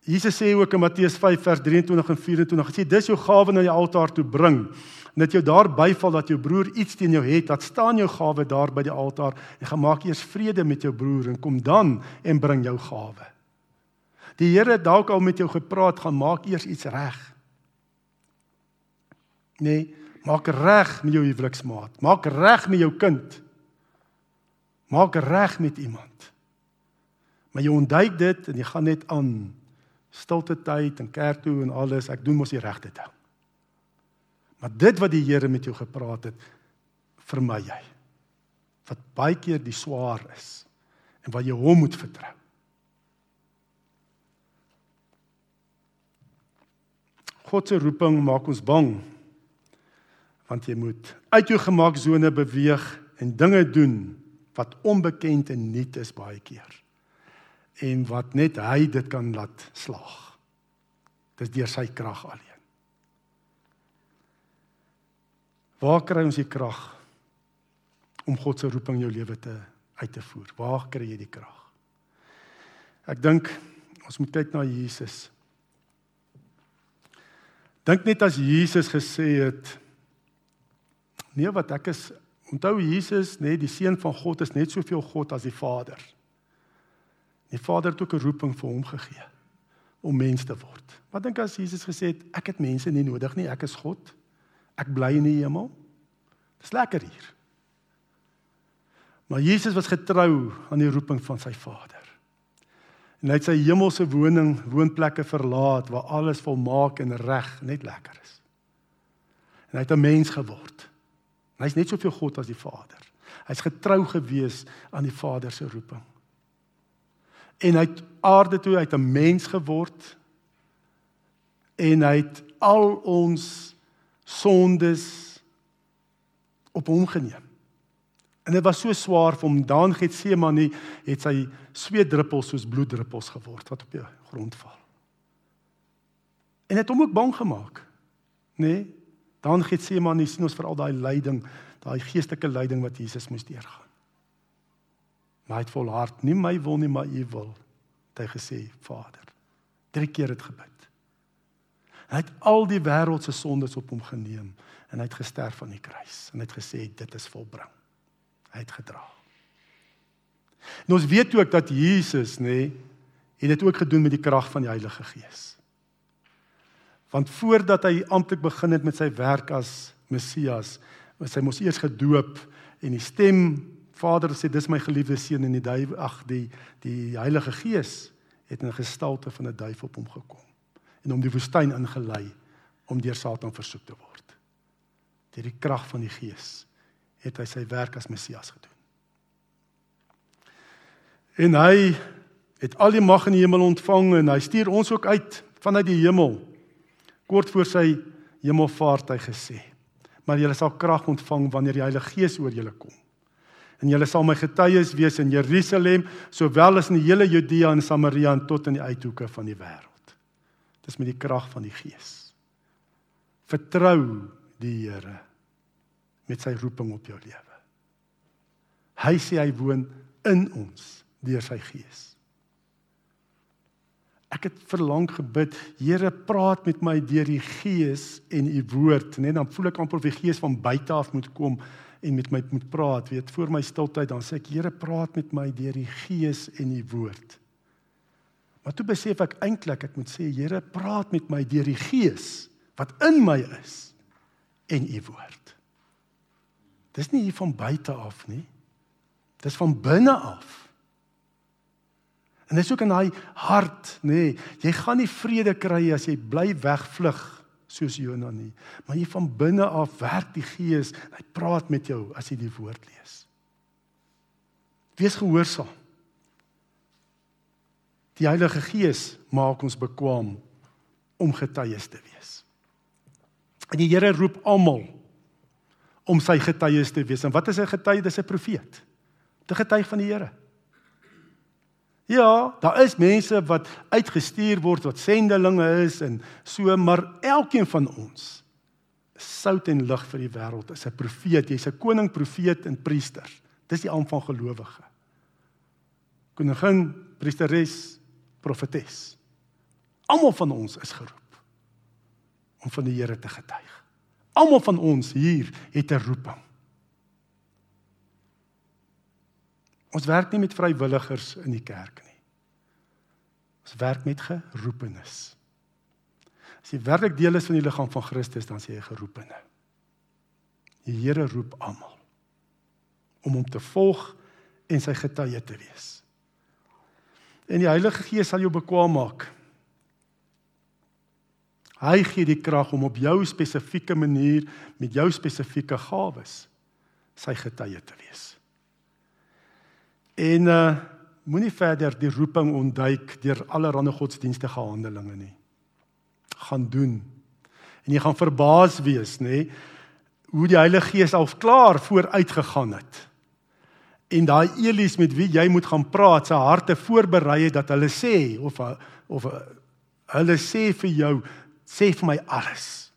Jesus 0.07 0.37
sê 0.39 0.55
ook 0.55 0.73
in 0.73 0.81
Matteus 0.81 1.17
5 1.19 1.43
vers 1.43 1.61
23 1.61 2.11
en 2.11 2.17
24, 2.17 2.67
hy 2.67 2.73
sê 2.73 2.85
dis 2.87 3.09
jou 3.11 3.17
gawe 3.19 3.53
na 3.53 3.65
die 3.67 3.73
altaar 3.73 4.13
toe 4.15 4.25
bring. 4.25 4.69
En 5.17 5.23
dit 5.25 5.33
jou 5.33 5.41
daar 5.41 5.71
byval 5.73 6.11
dat 6.13 6.29
jou 6.29 6.37
broer 6.41 6.69
iets 6.77 6.95
teen 7.01 7.15
jou 7.17 7.23
het, 7.25 7.47
dat 7.49 7.63
staan 7.65 7.97
jou 7.97 8.09
gawe 8.09 8.45
daar 8.45 8.69
by 8.73 8.83
die 8.85 8.93
altaar 8.93 9.33
en 9.57 9.71
gaan 9.71 9.81
maak 9.81 10.05
eers 10.05 10.21
vrede 10.21 10.65
met 10.65 10.85
jou 10.85 10.93
broer 10.93 11.31
en 11.33 11.39
kom 11.41 11.57
dan 11.65 12.03
en 12.21 12.41
bring 12.41 12.65
jou 12.65 12.77
gawe. 12.77 13.31
Die 14.37 14.53
Here 14.53 14.77
het 14.77 14.85
dalk 14.85 15.09
al 15.11 15.25
met 15.25 15.41
jou 15.41 15.49
gepraat, 15.49 16.05
gaan 16.05 16.21
maak 16.21 16.45
eers 16.45 16.69
iets 16.69 16.85
reg. 16.93 17.17
Nee, 19.65 19.89
maak 20.29 20.53
reg 20.53 20.99
met 21.03 21.17
jou 21.17 21.25
huweliksmaat. 21.25 21.97
Maak 22.05 22.29
reg 22.29 22.69
met 22.69 22.85
jou 22.85 22.93
kind. 23.01 23.41
Maak 24.93 25.17
reg 25.17 25.59
met 25.65 25.79
iemand. 25.81 26.33
Maar 27.57 27.65
jy 27.65 27.73
ontduik 27.73 28.19
dit 28.21 28.49
en 28.53 28.61
jy 28.61 28.69
gaan 28.69 28.85
net 28.85 29.09
aan 29.09 29.31
stilte 30.13 30.61
tyd 30.61 31.01
en 31.01 31.09
kerk 31.11 31.41
toe 31.41 31.63
en 31.65 31.73
alles, 31.73 32.13
ek 32.13 32.21
doen 32.25 32.37
mos 32.37 32.53
die 32.53 32.61
regte 32.61 32.93
ding. 32.93 33.16
Maar 34.63 34.73
dit 34.73 34.99
wat 35.03 35.13
die 35.13 35.25
Here 35.27 35.49
met 35.49 35.65
jou 35.65 35.75
gepraat 35.77 36.31
het, 36.31 36.47
vermy 37.29 37.59
jy. 37.67 37.83
Wat 38.89 39.03
baie 39.19 39.37
keer 39.39 39.61
die 39.63 39.75
swaar 39.75 40.23
is 40.37 40.65
en 41.27 41.35
wat 41.35 41.47
jy 41.47 41.57
hom 41.59 41.83
moet 41.83 41.97
vertrou. 41.99 42.33
God 47.47 47.69
se 47.69 47.79
roeping 47.79 48.19
maak 48.27 48.47
ons 48.51 48.63
bang. 48.63 48.95
Want 50.47 50.69
jy 50.71 50.77
moet 50.79 51.13
uit 51.35 51.51
jou 51.51 51.59
gemaaksone 51.59 52.31
beweeg 52.35 52.85
en 53.23 53.35
dinge 53.39 53.63
doen 53.71 53.97
wat 54.57 54.77
onbekend 54.87 55.51
en 55.53 55.71
nuut 55.75 55.99
is 56.01 56.15
baie 56.17 56.41
keer 56.41 56.83
en 57.85 58.07
wat 58.09 58.33
net 58.39 58.57
hy 58.63 58.87
dit 58.89 59.09
kan 59.13 59.35
laat 59.37 59.67
slaag. 59.77 60.39
Dis 61.37 61.53
deur 61.53 61.69
sy 61.69 61.85
krag 61.93 62.23
alleen. 62.25 62.56
Waar 65.83 66.05
kry 66.09 66.25
ons 66.25 66.39
die 66.41 66.49
krag 66.49 66.79
om 68.27 68.39
God 68.41 68.61
se 68.61 68.69
roeping 68.71 68.97
in 68.99 69.07
jou 69.07 69.13
lewe 69.13 69.37
te 69.39 69.55
uit 70.01 70.13
te 70.13 70.23
voer? 70.25 70.51
Waar 70.57 70.89
kry 70.93 71.11
jy 71.11 71.19
die 71.21 71.31
krag? 71.31 71.63
Ek 73.07 73.21
dink 73.23 73.51
ons 74.07 74.19
moet 74.19 74.33
kyk 74.35 74.55
na 74.55 74.65
Jesus. 74.67 75.27
Dink 77.87 78.07
net 78.07 78.25
as 78.27 78.39
Jesus 78.41 78.91
gesê 78.91 79.29
het 79.45 79.77
nee 81.37 81.51
wat 81.53 81.71
ek 81.77 81.93
is 81.93 82.09
onthou 82.51 82.79
Jesus 82.81 83.37
nê 83.39 83.53
nee, 83.53 83.61
die 83.61 83.71
seun 83.71 83.99
van 84.01 84.15
God 84.17 84.43
is 84.43 84.55
net 84.55 84.73
soveel 84.73 85.03
God 85.05 85.35
as 85.37 85.45
die 85.47 85.55
Vader. 85.55 86.01
Die 87.53 87.61
Vader 87.63 87.93
het 87.93 88.03
ook 88.03 88.15
'n 88.15 88.25
roeping 88.25 88.55
vir 88.59 88.71
hom 88.71 88.85
gegee 88.85 89.27
om 90.01 90.17
mens 90.17 90.45
te 90.45 90.55
word. 90.55 91.01
Wat 91.11 91.23
dink 91.23 91.39
as 91.39 91.57
Jesus 91.57 91.85
gesê 91.85 92.07
het 92.15 92.23
ek 92.33 92.47
het 92.47 92.59
mense 92.59 92.91
nie 92.91 93.03
nodig 93.03 93.37
nie, 93.37 93.49
ek 93.49 93.63
is 93.63 93.75
God. 93.75 94.15
Ek 94.77 94.93
bly 94.93 95.15
in 95.17 95.27
die 95.29 95.39
hemel. 95.41 95.71
Dis 96.61 96.75
lekker 96.77 97.05
hier. 97.05 97.29
Maar 99.27 99.43
Jesus 99.43 99.75
was 99.75 99.91
getrou 99.91 100.53
aan 100.71 100.83
die 100.83 100.91
roeping 100.91 101.19
van 101.25 101.41
sy 101.43 101.53
Vader. 101.57 102.03
En 103.25 103.33
hy 103.33 103.39
het 103.41 103.49
sy 103.49 103.57
hemelse 103.59 104.07
woning, 104.13 104.59
woonplekke 104.71 105.25
verlaat 105.27 105.89
waar 105.91 106.13
alles 106.15 106.43
volmaak 106.45 107.01
en 107.03 107.17
reg 107.17 107.49
net 107.67 107.83
lekker 107.87 108.21
is. 108.23 108.35
En 109.73 109.81
hy 109.81 109.85
het 109.85 109.93
'n 109.93 110.01
mens 110.01 110.31
geword. 110.31 110.89
Hy's 111.59 111.75
net 111.75 111.89
soveel 111.89 112.11
God 112.11 112.39
as 112.39 112.47
die 112.47 112.55
Vader. 112.55 113.01
Hy's 113.47 113.61
getrou 113.61 114.05
gewees 114.05 114.65
aan 114.91 115.03
die 115.03 115.17
Vader 115.17 115.51
se 115.51 115.69
roeping 115.69 116.03
en 117.59 117.79
hy 117.79 117.85
het 117.87 118.03
aarde 118.21 118.61
toe 118.61 118.77
uit 118.77 118.93
'n 118.93 119.13
mens 119.13 119.47
geword 119.47 120.17
en 121.75 122.03
hy 122.03 122.17
het 122.17 122.43
al 122.59 122.95
ons 122.95 123.76
sondes 124.27 125.05
op 126.75 126.91
hom 126.91 127.07
geneem. 127.07 127.45
En 128.47 128.53
dit 128.55 128.63
was 128.63 128.81
so 128.83 128.95
swaar 128.95 129.39
vir 129.39 129.49
hom 129.49 129.63
daan 129.67 129.95
Getsemane 129.95 130.69
het 131.07 131.23
sy 131.23 131.47
sweetdruppels 131.77 132.53
soos 132.53 132.67
bloeddruppels 132.67 133.31
geword 133.35 133.71
wat 133.73 133.87
op 133.87 133.95
die 133.95 134.03
grond 134.31 134.55
val. 134.59 134.77
En 136.67 136.79
het 136.79 136.91
hom 136.91 137.03
ook 137.07 137.15
bang 137.15 137.35
gemaak. 137.35 137.83
Nê? 138.59 138.67
Nee, 138.67 138.85
dan 139.47 139.63
Getsemane 139.63 140.27
sien 140.27 140.47
ons 140.47 140.55
vir 140.59 140.67
al 140.67 140.79
daai 140.79 140.93
lyding, 140.93 141.43
daai 141.85 142.01
geestelike 142.03 142.49
lyding 142.51 142.83
wat 142.83 142.99
Jesus 142.99 143.29
moes 143.31 143.47
deurgaan. 143.47 143.87
Maar 145.47 145.61
hy 145.61 145.67
het 145.67 145.75
volhard, 145.75 146.23
nie 146.27 146.35
my 146.35 146.57
wil 146.63 146.81
nie, 146.83 146.91
maar 146.91 147.07
u 147.07 147.23
wil. 147.31 147.53
Het 148.11 148.25
hy 148.25 148.31
gesê, 148.33 148.59
Vader. 148.83 149.31
Drie 149.95 150.11
keer 150.11 150.35
het 150.35 150.43
gebid. 150.43 150.76
Hy 152.11 152.23
het 152.23 152.31
al 152.47 152.67
die 152.71 152.81
wêreld 152.83 153.27
se 153.27 153.35
sondes 153.35 153.77
op 153.77 153.91
hom 153.91 154.03
geneem 154.03 154.53
en 154.93 155.01
hy 155.01 155.07
het 155.09 155.19
gesterf 155.19 155.63
aan 155.63 155.75
die 155.75 155.83
kruis 155.83 156.29
en 156.33 156.41
hy 156.41 156.47
het 156.47 156.57
gesê 156.59 156.87
dit 156.95 157.15
is 157.19 157.29
volbring. 157.33 157.71
Hy 158.55 158.63
het 158.63 158.75
gedra. 158.79 159.03
En 160.87 160.97
ons 160.97 161.07
weet 161.11 161.35
ook 161.35 161.51
dat 161.51 161.71
Jesus, 161.71 162.39
nê, 162.39 162.47
nee, 162.47 162.69
het 163.43 163.53
dit 163.53 163.63
ook 163.63 163.83
gedoen 163.83 164.07
met 164.07 164.15
die 164.15 164.23
krag 164.23 164.49
van 164.51 164.65
die 164.65 164.71
Heilige 164.71 165.05
Gees. 165.13 165.57
Want 167.13 167.31
voordat 167.31 167.85
hy 167.87 168.01
amptelik 168.09 168.43
begin 168.43 168.75
het 168.75 168.87
met 168.87 168.97
sy 168.97 169.11
werk 169.15 169.53
as 169.55 169.93
Messias, 170.09 170.77
was 171.21 171.37
hy 171.37 171.43
mos 171.45 171.61
eers 171.61 171.81
gedoop 171.83 172.39
en 172.85 172.97
die 172.97 173.03
stem 173.03 173.59
Vader 173.97 174.35
sê 174.37 174.51
dis 174.53 174.69
my 174.69 174.79
geliefde 174.83 175.17
seun 175.17 175.47
en 175.49 175.55
die 175.57 175.65
duif 175.65 175.95
ag 175.97 176.19
die 176.29 176.45
die 176.85 177.17
Heilige 177.17 177.55
Gees 177.63 178.11
het 178.51 178.63
in 178.63 178.75
gestalte 178.77 179.33
van 179.33 179.49
'n 179.49 179.57
duif 179.57 179.83
op 179.83 179.97
hom 179.97 180.09
gekom 180.09 180.46
en 181.07 181.15
hom 181.15 181.23
die 181.23 181.31
woestyn 181.31 181.71
ingelei 181.77 182.25
om 182.91 183.01
deur 183.03 183.17
Satan 183.17 183.55
versoek 183.55 183.85
te 183.87 183.95
word. 183.95 184.35
Deur 185.35 185.47
die 185.47 185.59
krag 185.63 185.87
van 185.91 186.03
die 186.03 186.11
Gees 186.11 186.65
het 187.23 187.39
hy 187.41 187.47
sy 187.49 187.65
werk 187.71 187.97
as 187.99 188.11
Messias 188.11 188.53
gedoen. 188.55 188.75
En 191.47 191.57
hy 191.59 191.95
het 192.63 192.77
al 192.83 192.95
die 192.95 193.05
mag 193.05 193.27
in 193.29 193.37
die 193.37 193.43
hemel 193.45 193.65
ontvang 193.67 194.13
en 194.21 194.35
hy 194.35 194.39
stuur 194.43 194.71
ons 194.73 194.93
ook 194.95 195.07
uit 195.07 195.41
vanuit 195.65 195.89
die 195.89 195.99
hemel. 196.05 196.37
Kort 197.31 197.51
voor 197.53 197.67
sy 197.69 197.87
hemelvaart 198.47 199.11
hy 199.15 199.19
gesê: 199.19 199.59
"Maar 200.25 200.39
julle 200.39 200.55
sal 200.55 200.77
krag 200.79 201.09
ontvang 201.09 201.51
wanneer 201.53 201.73
die 201.73 201.87
Heilige 201.87 202.15
Gees 202.15 202.39
oor 202.39 202.55
julle 202.55 202.73
kom." 202.73 202.95
en 203.83 203.91
julle 203.93 204.07
sal 204.09 204.25
my 204.25 204.35
getuies 204.35 204.95
wees 204.97 205.19
in 205.21 205.31
Jerusalem 205.31 206.07
sowel 206.31 206.81
as 206.81 206.89
in 206.91 206.97
die 206.97 207.11
hele 207.11 207.27
Judea 207.29 207.75
en 207.75 207.83
Samaria 207.85 208.33
en 208.33 208.47
tot 208.49 208.71
in 208.71 208.79
die 208.79 208.83
uithoeke 208.83 209.29
van 209.29 209.45
die 209.51 209.57
wêreld. 209.59 209.96
Dis 210.87 210.99
met 211.01 211.11
die 211.11 211.19
krag 211.19 211.49
van 211.53 211.67
die 211.67 211.75
Gees. 211.75 212.33
Vertrou 213.51 214.01
die 214.63 214.75
Here 214.87 215.19
met 216.27 216.43
sy 216.43 216.57
roeping 216.59 216.91
op 216.95 217.07
jou 217.07 217.19
lewe. 217.23 217.57
Hy 219.05 219.15
sê 219.23 219.39
hy 219.39 219.51
woon 219.55 219.85
in 220.27 220.47
ons 220.57 220.87
deur 221.27 221.45
sy 221.45 221.59
Gees. 221.63 222.03
Ek 224.35 224.49
het 224.49 224.57
verlang 224.69 225.07
gebid, 225.11 225.55
Here, 225.79 226.11
praat 226.11 226.67
met 226.67 226.83
my 226.85 226.97
deur 226.99 227.29
die 227.29 227.43
Gees 227.43 228.17
en 228.35 228.51
u 228.51 228.63
woord, 228.75 229.21
net 229.23 229.37
dan 229.39 229.51
voel 229.55 229.71
ek 229.71 229.79
amper 229.83 230.01
of 230.01 230.09
die 230.09 230.17
Gees 230.17 230.43
van 230.43 230.59
buite 230.63 230.95
af 230.95 231.13
moet 231.15 231.29
kom 231.37 231.61
en 232.03 232.15
met 232.15 232.31
my 232.35 232.43
moet 232.51 232.67
praat, 232.71 233.11
weet 233.11 233.31
voor 233.35 233.51
my 233.55 233.63
stiltyd 233.65 234.11
dan 234.11 234.23
sê 234.25 234.41
ek 234.41 234.51
Here 234.53 234.71
praat 234.71 235.17
met 235.19 235.33
my 235.37 235.49
deur 235.55 235.77
die 235.77 235.89
gees 236.05 236.47
en 236.61 236.75
die 236.75 236.85
woord. 236.93 237.39
Maar 238.67 238.75
toe 238.75 238.89
besef 238.89 239.21
ek 239.23 239.37
eintlik 239.47 239.85
ek 239.87 239.95
moet 239.95 240.11
sê 240.11 240.27
Here 240.35 240.59
praat 240.59 241.13
met 241.15 241.29
my 241.31 241.45
deur 241.47 241.69
die 241.71 241.79
gees 241.79 242.49
wat 242.77 242.91
in 243.07 243.21
my 243.23 243.39
is 243.63 243.95
en 244.75 244.83
u 244.91 244.99
woord. 245.07 245.53
Dis 246.99 247.13
nie 247.13 247.23
hier 247.29 247.37
van 247.39 247.53
buite 247.55 247.95
af 247.95 248.25
nie. 248.27 248.43
Dis 249.45 249.55
van 249.55 249.71
binne 249.79 250.11
af. 250.11 250.67
En 252.51 252.59
dis 252.59 252.73
ook 252.73 252.83
in 252.83 252.91
daai 252.91 253.15
hart, 253.47 253.95
nê. 254.03 254.35
Nee, 254.35 254.35
jy 254.63 254.75
gaan 254.75 254.99
nie 254.99 255.09
vrede 255.11 255.55
kry 255.55 255.93
as 255.95 256.09
jy 256.11 256.17
bly 256.19 256.51
wegvlug 256.67 257.23
soos 257.71 258.01
Jonah 258.03 258.35
nie. 258.35 258.51
Maar 258.87 258.99
hier 258.99 259.11
van 259.15 259.31
binne 259.39 259.67
af 259.67 259.95
werk 260.03 260.35
die 260.35 260.45
Gees. 260.47 260.91
Hy 261.15 261.23
praat 261.39 261.71
met 261.71 261.87
jou 261.91 262.09
as 262.19 262.35
jy 262.35 262.43
die 262.43 262.53
woord 262.59 262.83
lees. 262.91 263.19
Wees 264.99 265.19
gehoorsaam. 265.23 265.71
Die 268.17 268.27
Heilige 268.29 268.61
Gees 268.61 269.19
maak 269.29 269.63
ons 269.63 269.77
bekwam 269.77 270.37
om 271.21 271.33
getuies 271.37 271.89
te 271.89 272.01
wees. 272.01 272.45
En 273.73 273.79
die 273.79 273.89
Here 273.91 274.13
roep 274.13 274.39
almal 274.45 274.87
om 276.07 276.21
sy 276.23 276.39
getuies 276.39 276.93
te 276.95 277.05
wees. 277.05 277.25
En 277.25 277.35
wat 277.35 277.49
is 277.49 277.59
'n 277.59 277.67
getuie? 277.67 278.03
Dis 278.03 278.19
'n 278.19 278.25
profeet. 278.25 278.83
'n 279.51 279.55
Getuig 279.55 279.87
van 279.89 279.99
die 279.99 280.13
Here. 280.13 280.31
Ja, 282.07 282.55
daar 282.61 282.83
is 282.83 282.97
mense 282.97 283.43
wat 283.45 283.69
uitgestuur 283.91 284.61
word 284.61 284.85
wat 284.85 284.99
sendelinge 284.99 285.83
is 285.83 286.01
en 286.01 286.23
so, 286.45 286.77
maar 286.77 287.03
elkeen 287.21 287.67
van 287.67 287.89
ons 287.97 288.45
sout 289.17 289.69
en 289.69 289.87
lig 289.87 290.05
vir 290.07 290.21
die 290.21 290.31
wêreld. 290.31 290.71
Is 290.71 290.87
'n 290.87 290.95
profeet, 290.95 291.49
jy's 291.49 291.67
'n 291.67 291.79
koning, 291.79 292.13
profeet 292.13 292.67
en 292.67 292.83
priester. 292.83 293.29
Dis 293.67 293.81
die 293.81 293.91
aand 293.91 294.09
van 294.09 294.23
gelowige. 294.23 294.83
Koningin, 296.35 296.95
priesteres, 297.19 297.96
profetes. 298.47 299.17
Almal 300.07 300.35
van 300.39 300.55
ons 300.55 300.79
is 300.79 300.95
geroep 300.95 301.23
om 302.63 302.73
van 302.73 302.87
die 302.87 302.97
Here 302.97 303.19
te 303.19 303.31
getuig. 303.31 303.73
Almal 304.39 304.63
van 304.65 304.79
ons 304.79 305.13
hier 305.17 305.51
het 305.75 305.93
'n 305.93 306.03
roeping. 306.07 306.43
Ons 309.91 310.07
werk 310.07 310.33
nie 310.33 310.41
met 310.41 310.55
vrywilligers 310.55 311.37
in 311.37 311.51
die 311.51 311.63
kerk 311.63 312.03
nie. 312.05 312.21
Ons 313.65 313.75
werk 313.81 314.05
met 314.05 314.21
geroepenes. 314.21 315.37
As 316.63 316.71
jy 316.71 316.81
werklik 316.83 317.17
deel 317.17 317.35
is 317.35 317.47
van 317.47 317.55
die 317.55 317.63
liggaam 317.63 317.91
van 317.91 318.03
Christus, 318.03 318.47
dan 318.47 318.57
is 318.57 318.67
jy 318.67 318.81
geroepene. 318.81 319.39
Die 320.85 320.97
Here 321.01 321.27
roep 321.27 321.55
almal 321.59 321.95
om 323.23 323.33
hom 323.33 323.45
te 323.45 323.61
volg 323.61 324.17
en 324.67 324.81
sy 324.81 324.95
getuie 324.95 325.41
te 325.43 325.57
wees. 325.57 326.03
En 327.47 327.63
die 327.63 327.71
Heilige 327.71 328.03
Gees 328.09 328.33
sal 328.33 328.43
jou 328.43 328.51
bekwam 328.53 328.97
maak. 328.97 329.29
Hy 331.83 332.01
gee 332.09 332.25
die 332.25 332.41
krag 332.41 332.73
om 332.73 332.87
op 332.89 332.97
jou 332.97 333.21
spesifieke 333.29 333.95
manier 333.95 334.47
met 334.81 334.95
jou 334.97 335.07
spesifieke 335.13 335.77
gawes 335.79 336.47
sy 337.17 337.35
getuie 337.37 337.81
te 337.85 337.97
wees. 338.03 338.29
En 340.17 340.53
uh 340.53 340.77
moenie 341.27 341.51
verder 341.51 341.91
die 341.99 342.11
roeping 342.15 342.53
ontduik 342.55 343.17
deur 343.19 343.41
allerlei 343.51 343.91
godsdienstige 343.91 344.61
handelinge 344.63 345.17
nie. 345.19 345.33
Gaan 346.49 346.69
doen. 346.71 347.01
En 347.83 347.93
jy 347.97 348.03
gaan 348.05 348.15
verbaas 348.15 348.77
wees, 348.87 349.17
nê, 349.19 349.49
hoe 350.31 350.47
die 350.47 350.59
Heilige 350.59 350.93
Gees 350.93 351.17
al 351.19 351.27
klaar 351.43 351.81
vooruit 351.83 352.31
gegaan 352.31 352.77
het. 352.79 353.01
En 354.09 354.27
daai 354.29 354.49
Elies 354.63 354.97
met 355.01 355.15
wie 355.15 355.29
jy 355.35 355.49
moet 355.51 355.67
gaan 355.67 355.85
praat, 355.91 356.29
sy 356.29 356.39
harte 356.39 356.77
voorberei 356.79 357.47
het 357.49 357.57
dat 357.59 357.73
hulle 357.75 357.91
sê 357.91 358.37
of 358.39 358.61
of 359.07 359.27
hulle 360.15 360.37
sê 360.43 360.69
vir 360.75 360.93
jou, 361.01 361.15
sê 361.67 361.93
vir 361.95 362.09
my 362.13 362.17
alles. 362.27 362.93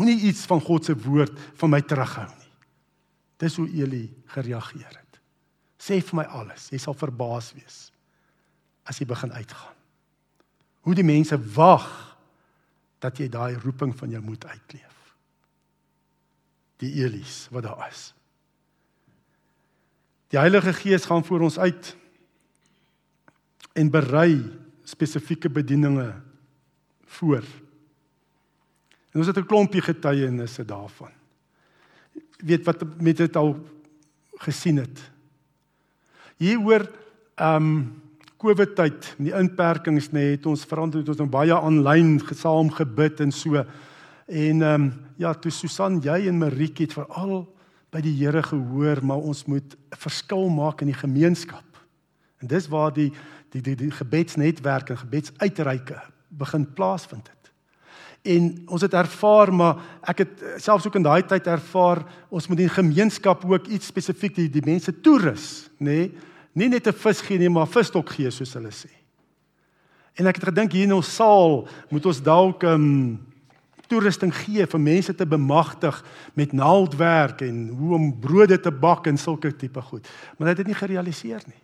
Moenie 0.00 0.30
iets 0.30 0.44
van 0.50 0.60
God 0.64 0.84
se 0.84 0.96
woord 0.96 1.36
van 1.60 1.72
my 1.72 1.80
terughou 1.84 2.26
nie. 2.26 2.52
Dis 3.40 3.56
hoe 3.60 3.68
Eli 3.68 4.06
gereageer 4.32 4.96
het. 4.96 5.20
Sê 5.78 6.00
vir 6.00 6.22
my 6.22 6.24
alles. 6.32 6.70
Jy 6.72 6.80
sal 6.82 6.96
verbaas 6.96 7.52
wees 7.56 7.90
as 8.84 8.98
jy 9.00 9.06
begin 9.08 9.32
uitgaan. 9.32 9.76
Hoe 10.84 10.96
die 10.96 11.06
mense 11.06 11.38
wag 11.54 11.86
dat 13.00 13.16
jy 13.20 13.30
daai 13.32 13.56
roeping 13.62 13.94
van 13.96 14.12
jou 14.12 14.20
moet 14.24 14.44
uitleef. 14.44 14.98
Die 16.84 16.90
Elies 17.00 17.46
wat 17.52 17.64
daar 17.64 17.86
is. 17.88 18.10
Die 20.28 20.38
Heilige 20.38 20.72
Gees 20.72 21.04
gaan 21.04 21.24
voor 21.24 21.40
ons 21.40 21.58
uit 21.58 21.96
en 23.72 23.90
berei 23.90 24.38
spesifieke 24.84 25.50
bedieninge 25.50 26.12
voor. 27.18 27.44
En 29.12 29.20
ons 29.20 29.26
het 29.26 29.38
'n 29.38 29.46
klompie 29.46 29.80
getuienisse 29.80 30.64
daarvan. 30.64 31.10
Weet 32.36 32.64
wat 32.64 33.00
met 33.00 33.16
dit 33.16 33.36
al 33.36 33.58
gesien 34.34 34.76
het. 34.76 35.10
Hier 36.36 36.58
hoor 36.58 36.90
ehm 37.34 37.56
um, 37.56 38.02
COVID 38.36 38.74
tyd, 38.76 39.14
die 39.16 39.32
inperkings 39.32 40.10
nê, 40.12 40.34
het 40.34 40.46
ons 40.46 40.66
het 40.68 41.08
ons 41.08 41.16
nou 41.16 41.28
baie 41.28 41.54
aanlyn 41.54 42.20
gesaam 42.20 42.70
gebid 42.70 43.20
en 43.20 43.32
so. 43.32 43.64
En 44.26 44.62
ehm 44.62 44.82
um, 44.82 44.92
ja, 45.16 45.34
toe 45.34 45.50
Susan, 45.50 46.00
jy 46.00 46.26
en 46.28 46.38
Marieke 46.38 46.82
het 46.82 46.92
veral 46.92 47.53
by 47.94 48.02
die 48.02 48.14
Here 48.18 48.42
gehoor, 48.42 49.04
maar 49.06 49.22
ons 49.22 49.44
moet 49.46 49.76
'n 49.76 49.96
verskil 49.96 50.48
maak 50.48 50.80
in 50.80 50.90
die 50.90 51.00
gemeenskap. 51.00 51.64
En 52.40 52.46
dis 52.46 52.68
waar 52.68 52.92
die 52.92 53.12
die 53.50 53.62
die, 53.62 53.76
die 53.76 53.90
gebedsnetwerk 53.90 54.90
en 54.90 54.98
gebedsuitreike 54.98 56.02
begin 56.28 56.66
plaasvind 56.74 57.28
het. 57.28 57.52
En 58.22 58.62
ons 58.66 58.82
het 58.82 58.94
ervaar 58.94 59.52
maar 59.52 59.76
ek 60.02 60.18
het 60.18 60.42
selfs 60.56 60.86
ook 60.86 60.96
in 60.96 61.06
daai 61.06 61.22
tyd 61.22 61.46
ervaar 61.46 62.02
ons 62.28 62.48
moet 62.48 62.60
in 62.60 62.68
gemeenskap 62.68 63.44
ook 63.44 63.66
iets 63.66 63.86
spesifiek 63.86 64.34
die, 64.34 64.48
die 64.50 64.64
mense 64.64 65.00
toerus, 65.00 65.70
nê? 65.78 65.84
Nee? 65.84 66.12
Nie 66.54 66.68
net 66.68 66.86
'n 66.86 66.92
vis 66.92 67.20
gee 67.20 67.38
nie, 67.38 67.48
maar 67.48 67.66
visstok 67.66 68.10
gee 68.10 68.30
soos 68.30 68.54
hulle 68.54 68.70
sê. 68.70 68.90
En 70.14 70.26
ek 70.26 70.36
het 70.36 70.44
gedink 70.44 70.72
hier 70.72 70.84
in 70.84 70.94
ons 70.94 71.14
saal 71.14 71.68
moet 71.90 72.06
ons 72.06 72.22
dalk 72.22 72.62
'n 72.62 72.66
um, 72.66 72.82
ehm, 72.82 73.33
toerusting 73.94 74.32
gee 74.34 74.66
vir 74.66 74.82
mense 74.82 75.14
te 75.14 75.26
bemagtig 75.26 76.00
met 76.34 76.52
naaldwerk 76.52 77.44
en 77.46 77.68
hoe 77.78 77.94
om 77.94 78.10
brode 78.20 78.58
te 78.60 78.72
bak 78.72 79.06
en 79.06 79.18
sulke 79.18 79.52
tipe 79.56 79.82
goed. 79.82 80.08
Maar 80.36 80.52
dit 80.52 80.64
het 80.64 80.72
nie 80.72 80.78
gerealiseer 80.78 81.44
nie. 81.46 81.60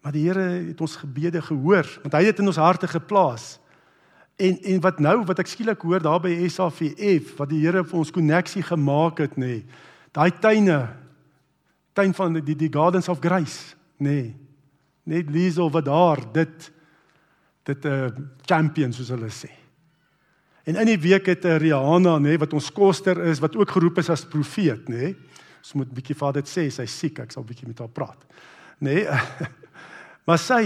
Maar 0.00 0.16
die 0.16 0.24
Here 0.26 0.46
het 0.70 0.80
ons 0.80 0.96
gebede 0.96 1.42
gehoor, 1.44 1.88
want 2.02 2.14
hy 2.16 2.24
het 2.24 2.40
in 2.40 2.48
ons 2.48 2.60
harte 2.60 2.88
geplaas. 2.88 3.58
En 4.40 4.56
en 4.72 4.80
wat 4.80 5.00
nou 5.04 5.18
wat 5.28 5.42
ek 5.42 5.52
skielik 5.52 5.84
hoor 5.84 6.00
daar 6.00 6.22
by 6.24 6.32
SAVF 6.48 7.36
wat 7.36 7.52
die 7.52 7.60
Here 7.60 7.84
vir 7.84 8.00
ons 8.00 8.12
koneksie 8.14 8.64
gemaak 8.64 9.20
het 9.20 9.36
nê. 9.36 9.60
Daai 10.16 10.32
tuine 10.40 10.80
tuin 11.92 12.16
van 12.16 12.40
die 12.40 12.56
die 12.56 12.72
Gardens 12.72 13.10
of 13.12 13.20
Grace 13.20 13.76
nê. 14.00 14.32
Net 15.04 15.28
Liesel 15.30 15.70
wat 15.70 15.84
daar 15.84 16.24
dit 16.32 16.70
dit 17.68 17.84
'n 17.84 17.88
uh, 17.88 18.04
eh, 18.06 18.12
champion 18.48 18.92
soos 18.92 19.12
hulle 19.12 19.28
sê. 19.28 19.59
En 20.70 20.76
in 20.78 20.86
die 20.86 21.00
week 21.02 21.26
het 21.26 21.44
uh, 21.48 21.56
Rihanna 21.58 22.14
nê 22.22 22.36
wat 22.38 22.52
ons 22.54 22.68
koster 22.70 23.18
is 23.26 23.40
wat 23.42 23.56
ook 23.58 23.72
geroep 23.74 23.98
is 23.98 24.10
as 24.12 24.22
profeet 24.28 24.86
nê. 24.92 25.14
Ons 25.60 25.72
moet 25.80 25.94
bietjie 25.96 26.14
vir 26.14 26.36
dit 26.38 26.50
sê 26.50 26.68
sy 26.70 26.86
siek 26.86 27.18
ek 27.24 27.34
sal 27.34 27.46
bietjie 27.46 27.66
met 27.66 27.80
haar 27.82 27.90
praat. 27.90 28.20
Nê. 28.86 29.02
maar 30.26 30.38
sy 30.38 30.62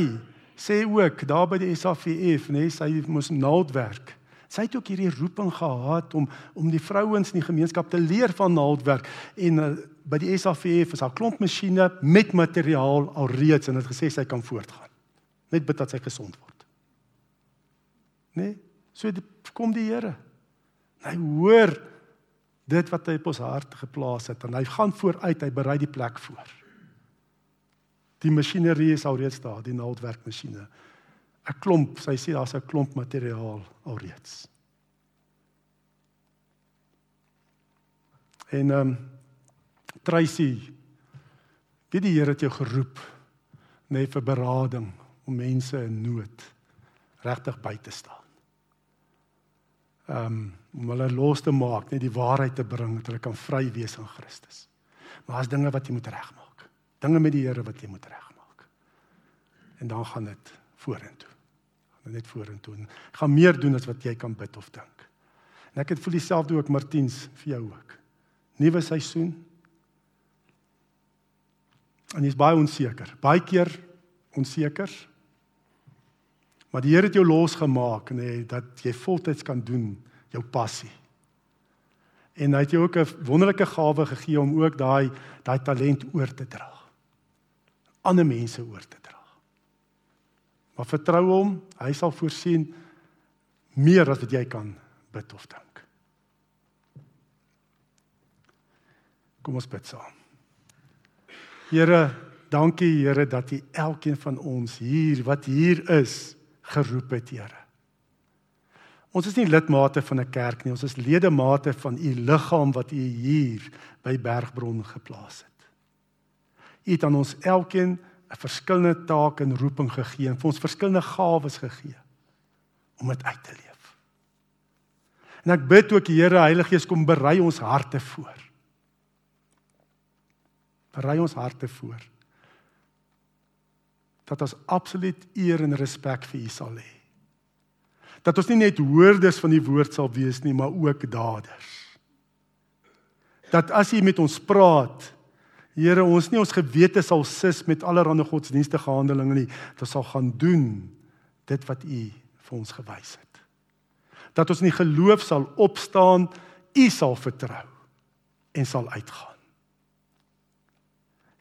sê 0.61 0.83
ook 0.85 1.25
daar 1.31 1.49
by 1.51 1.59
die 1.62 1.73
SAVF, 1.79 2.51
nê, 2.53 2.67
nee, 2.67 2.75
sy 2.75 2.90
moes 3.09 3.31
naaldwerk. 3.33 4.12
Sy 4.53 4.67
het 4.69 4.77
ook 4.77 4.93
hierdie 4.93 5.09
roeping 5.17 5.49
gehad 5.57 6.12
om 6.14 6.29
om 6.53 6.69
die 6.71 6.83
vrouens 6.83 7.33
in 7.33 7.40
die 7.40 7.49
gemeenskap 7.49 7.88
te 7.90 7.99
leer 7.99 8.37
van 8.37 8.52
naaldwerk 8.55 9.09
en 9.40 9.63
uh, 9.63 9.71
by 10.05 10.21
die 10.21 10.37
SAVF 10.37 10.92
is 10.94 11.02
daar 11.02 11.17
klomp 11.17 11.40
masjiene 11.40 11.88
met 12.05 12.37
materiaal 12.37 13.09
alreeds 13.25 13.73
en 13.73 13.81
het 13.81 13.88
gesê 13.88 14.13
sy 14.13 14.27
kan 14.29 14.44
voortgaan. 14.44 14.92
Net 15.55 15.65
bid 15.65 15.81
dat 15.81 15.96
sy 15.96 16.02
gesond 16.05 16.37
word. 16.37 16.69
Nê? 18.37 18.52
Nee, 18.52 18.55
so 18.95 19.11
kom 19.55 19.75
die 19.75 19.88
Here. 19.90 20.15
Hy 21.05 21.15
hoor 21.21 21.75
dit 22.65 22.90
wat 22.90 23.11
hy 23.11 23.19
op 23.21 23.27
ons 23.33 23.42
hart 23.45 23.75
geplaas 23.77 24.31
het 24.33 24.45
en 24.47 24.57
hy 24.57 24.65
gaan 24.65 24.95
vooruit, 24.97 25.42
hy 25.42 25.51
berei 25.53 25.77
die 25.83 25.90
plek 25.90 26.19
voor. 26.19 26.49
Die 28.25 28.33
masjinerie 28.33 28.95
is 28.95 29.05
alreeds 29.05 29.42
daar, 29.45 29.61
die 29.63 29.77
naaldwerkmasjiene. 29.77 30.67
'n 31.45 31.61
Klomp, 31.61 31.99
sy 32.01 32.17
sê 32.17 32.33
daar's 32.33 32.55
'n 32.55 32.65
klomp 32.65 32.95
materiaal 32.95 33.61
alreeds. 33.85 34.49
En 38.49 38.71
ehm 38.71 38.81
um, 38.81 38.97
Tracy, 40.03 40.61
wie 41.90 42.01
die 42.01 42.13
Here 42.19 42.31
het 42.31 42.40
jou 42.40 42.51
geroep 42.51 42.99
net 43.88 44.13
vir 44.13 44.23
berading 44.23 44.92
om 45.25 45.37
mense 45.37 45.79
in 45.85 46.03
nood 46.03 46.45
regtig 47.25 47.61
by 47.61 47.77
te 47.77 47.90
staan. 47.90 48.23
Um, 50.07 50.52
om 50.77 50.90
hulle 50.92 51.07
los 51.15 51.40
te 51.40 51.52
maak, 51.55 51.90
net 51.94 52.02
die 52.02 52.13
waarheid 52.13 52.55
te 52.59 52.65
bring 52.69 52.98
dat 52.98 53.07
hulle 53.09 53.23
kan 53.25 53.37
vry 53.38 53.63
wees 53.73 53.96
in 53.96 54.09
Christus. 54.17 54.67
Maar 55.25 55.40
as 55.40 55.48
dinge 55.48 55.71
wat 55.73 55.87
jy 55.88 55.94
moet 55.96 56.11
regmaak. 56.13 56.67
Dinge 57.00 57.21
met 57.21 57.33
die 57.33 57.46
Here 57.46 57.63
wat 57.65 57.81
jy 57.81 57.88
moet 57.88 58.05
regmaak. 58.11 58.67
En 59.81 59.88
dan 59.88 60.05
gaan 60.07 60.29
dit 60.29 60.52
vorentoe. 60.85 61.31
Gaan 62.02 62.13
net 62.13 62.29
vorentoe. 62.29 62.77
Gaan 63.17 63.33
meer 63.33 63.57
doen 63.61 63.79
as 63.79 63.88
wat 63.88 64.05
jy 64.05 64.15
kan 64.21 64.35
bid 64.37 64.57
of 64.61 64.69
dink. 64.75 65.07
En 65.73 65.83
ek 65.83 65.94
het 65.94 66.02
voel 66.05 66.19
dieselfde 66.19 66.59
ook 66.59 66.69
Martiens 66.69 67.25
vir 67.40 67.55
jou 67.57 67.63
ook. 67.71 67.96
Nuwe 68.63 68.83
seisoen. 68.85 69.33
En 72.15 72.23
jy's 72.23 72.37
baie 72.38 72.57
onseker. 72.57 73.17
Baie 73.25 73.42
keer 73.42 73.73
onseker. 74.38 74.92
Maar 76.75 76.83
die 76.83 76.96
Here 76.96 77.06
het 77.06 77.14
jou 77.14 77.22
losgemaak 77.22 78.10
nê 78.10 78.18
nee, 78.18 78.38
dat 78.50 78.81
jy 78.83 78.90
voltyds 78.98 79.46
kan 79.46 79.60
doen 79.62 79.92
jou 80.35 80.40
passie. 80.42 80.90
En 82.35 82.56
hy 82.56 82.64
het 82.64 82.75
jou 82.75 82.83
ook 82.83 82.96
'n 82.98 83.22
wonderlike 83.22 83.66
gawe 83.66 84.06
gegee 84.06 84.40
om 84.40 84.58
ook 84.58 84.79
daai 84.79 85.10
daai 85.44 85.62
talent 85.62 86.04
oor 86.12 86.35
te 86.35 86.46
dra. 86.46 86.72
Ander 88.02 88.27
mense 88.27 88.62
oor 88.62 88.83
te 88.88 88.98
dra. 89.00 89.22
Maar 90.75 90.87
vertrou 90.87 91.25
hom, 91.31 91.62
hy 91.79 91.92
sal 91.92 92.10
voorsien 92.10 92.75
meer 93.75 94.10
as 94.10 94.18
wat 94.18 94.31
jy 94.31 94.44
kan 94.44 94.75
bid 95.12 95.33
of 95.33 95.46
dink. 95.46 95.85
Kom 99.42 99.54
ons 99.54 99.68
bid 99.68 99.87
saam. 99.87 100.12
Here, 101.70 102.14
dankie 102.48 103.06
Here 103.06 103.27
dat 103.27 103.50
U 103.52 103.62
elkeen 103.72 104.16
van 104.16 104.38
ons 104.38 104.79
hier 104.79 105.22
wat 105.22 105.44
hier 105.44 105.90
is 105.90 106.37
geroep 106.73 107.10
het, 107.10 107.31
Here. 107.31 107.62
Ons 109.15 109.29
is 109.31 109.37
nie 109.38 109.46
lidmate 109.46 110.02
van 110.02 110.21
'n 110.21 110.31
kerk 110.31 110.65
nie, 110.65 110.73
ons 110.73 110.83
is 110.83 110.96
ledemate 110.96 111.73
van 111.73 111.96
u 111.98 112.15
liggaam 112.15 112.73
wat 112.73 112.90
u 112.90 112.96
hier 112.96 113.62
by 114.02 114.19
Bergbron 114.19 114.85
geplaas 114.85 115.44
het. 115.44 115.69
U 116.85 116.92
het 116.92 117.04
aan 117.04 117.15
ons 117.15 117.37
elkeen 117.40 117.98
'n 118.31 118.37
verskillende 118.37 119.04
taak 119.04 119.40
en 119.40 119.56
roeping 119.56 119.92
gegee 119.92 120.29
en 120.29 120.37
vir 120.37 120.50
ons 120.50 120.58
verskillende 120.58 121.02
gawes 121.02 121.56
gegee 121.56 121.96
om 122.98 123.08
dit 123.08 123.25
uit 123.25 123.44
te 123.44 123.52
leef. 123.52 123.96
En 125.44 125.50
ek 125.50 125.69
bid 125.69 125.92
ook 125.92 126.06
Here 126.06 126.38
Heilige 126.38 126.69
Gees 126.69 126.87
kom 126.87 127.04
berei 127.04 127.40
ons 127.40 127.58
harte 127.58 128.00
voor. 128.00 128.40
Berei 130.90 131.21
ons 131.21 131.35
harte 131.35 131.69
voor 131.69 132.13
dat 134.29 134.42
ons 134.44 134.56
absoluut 134.72 135.27
eer 135.37 135.62
en 135.64 135.77
respek 135.77 136.25
vir 136.31 136.44
U 136.46 136.52
sal 136.52 136.77
hê. 136.81 136.92
Dat 138.25 138.38
ons 138.40 138.48
nie 138.48 138.62
net 138.62 138.81
hoorders 138.81 139.40
van 139.42 139.52
die 139.52 139.62
woord 139.62 139.96
sal 139.96 140.08
wees 140.12 140.40
nie, 140.44 140.54
maar 140.56 140.72
ook 140.72 141.04
daders. 141.12 141.72
Dat 143.52 143.70
as 143.70 143.92
U 143.92 144.00
met 144.02 144.22
ons 144.22 144.38
praat, 144.40 145.10
Here, 145.75 146.04
ons 146.06 146.29
nie 146.31 146.38
ons 146.38 146.54
gewete 146.54 147.02
sal 147.02 147.25
sis 147.27 147.64
met 147.66 147.83
allerlei 147.83 148.22
godsdienstige 148.29 148.87
handelinge 148.87 149.40
nie, 149.40 149.48
dat 149.75 149.83
ons 149.83 149.94
sal 149.96 150.04
gaan 150.06 150.29
doen 150.38 150.66
dit 151.50 151.64
wat 151.66 151.83
U 151.83 152.02
vir 152.46 152.54
ons 152.54 152.75
gewys 152.77 153.16
het. 153.18 153.40
Dat 154.38 154.50
ons 154.54 154.62
in 154.62 154.68
die 154.70 154.77
geloof 154.77 155.25
sal 155.27 155.48
opstaan, 155.58 156.29
U 156.79 156.85
sal 156.94 157.18
vertrou 157.18 157.66
en 158.54 158.66
sal 158.66 158.87
uitgaan. 158.94 159.40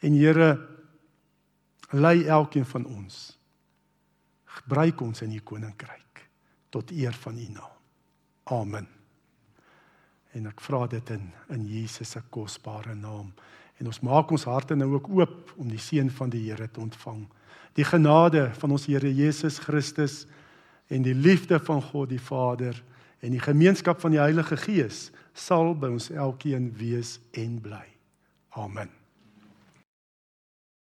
En 0.01 0.17
Here, 0.17 0.49
lei 1.93 2.25
elkeen 2.25 2.65
van 2.65 2.85
ons. 2.85 3.37
Gebruik 4.45 5.01
ons 5.01 5.21
in 5.21 5.33
u 5.33 5.39
koninkryk 5.39 6.25
tot 6.73 6.91
eer 6.91 7.13
van 7.13 7.37
u 7.37 7.47
naam. 7.53 7.79
Amen. 8.43 8.87
En 10.33 10.49
ek 10.49 10.61
vra 10.65 10.87
dit 10.89 11.09
in 11.13 11.27
in 11.53 11.65
Jesus 11.69 12.15
se 12.15 12.21
kosbare 12.33 12.95
naam. 12.95 13.29
En 13.77 13.89
ons 13.89 13.99
maak 14.05 14.31
ons 14.31 14.45
harte 14.49 14.75
nou 14.75 14.93
ook 14.95 15.09
oop 15.09 15.53
om 15.57 15.69
die 15.69 15.81
seën 15.81 16.09
van 16.11 16.29
die 16.33 16.49
Here 16.49 16.67
te 16.71 16.81
ontvang. 16.81 17.25
Die 17.77 17.85
genade 17.85 18.49
van 18.57 18.71
ons 18.71 18.87
Here 18.89 19.13
Jesus 19.13 19.59
Christus 19.59 20.23
en 20.87 21.05
die 21.05 21.15
liefde 21.15 21.59
van 21.59 21.81
God 21.81 22.09
die 22.09 22.21
Vader 22.21 22.77
en 23.19 23.31
die 23.31 23.41
gemeenskap 23.41 24.01
van 24.01 24.13
die 24.13 24.21
Heilige 24.21 24.57
Gees 24.57 25.11
sal 25.33 25.73
by 25.77 25.93
ons 25.93 26.11
elkeen 26.13 26.71
wees 26.77 27.17
en 27.31 27.57
bly. 27.61 27.85
Amen. 28.57 29.02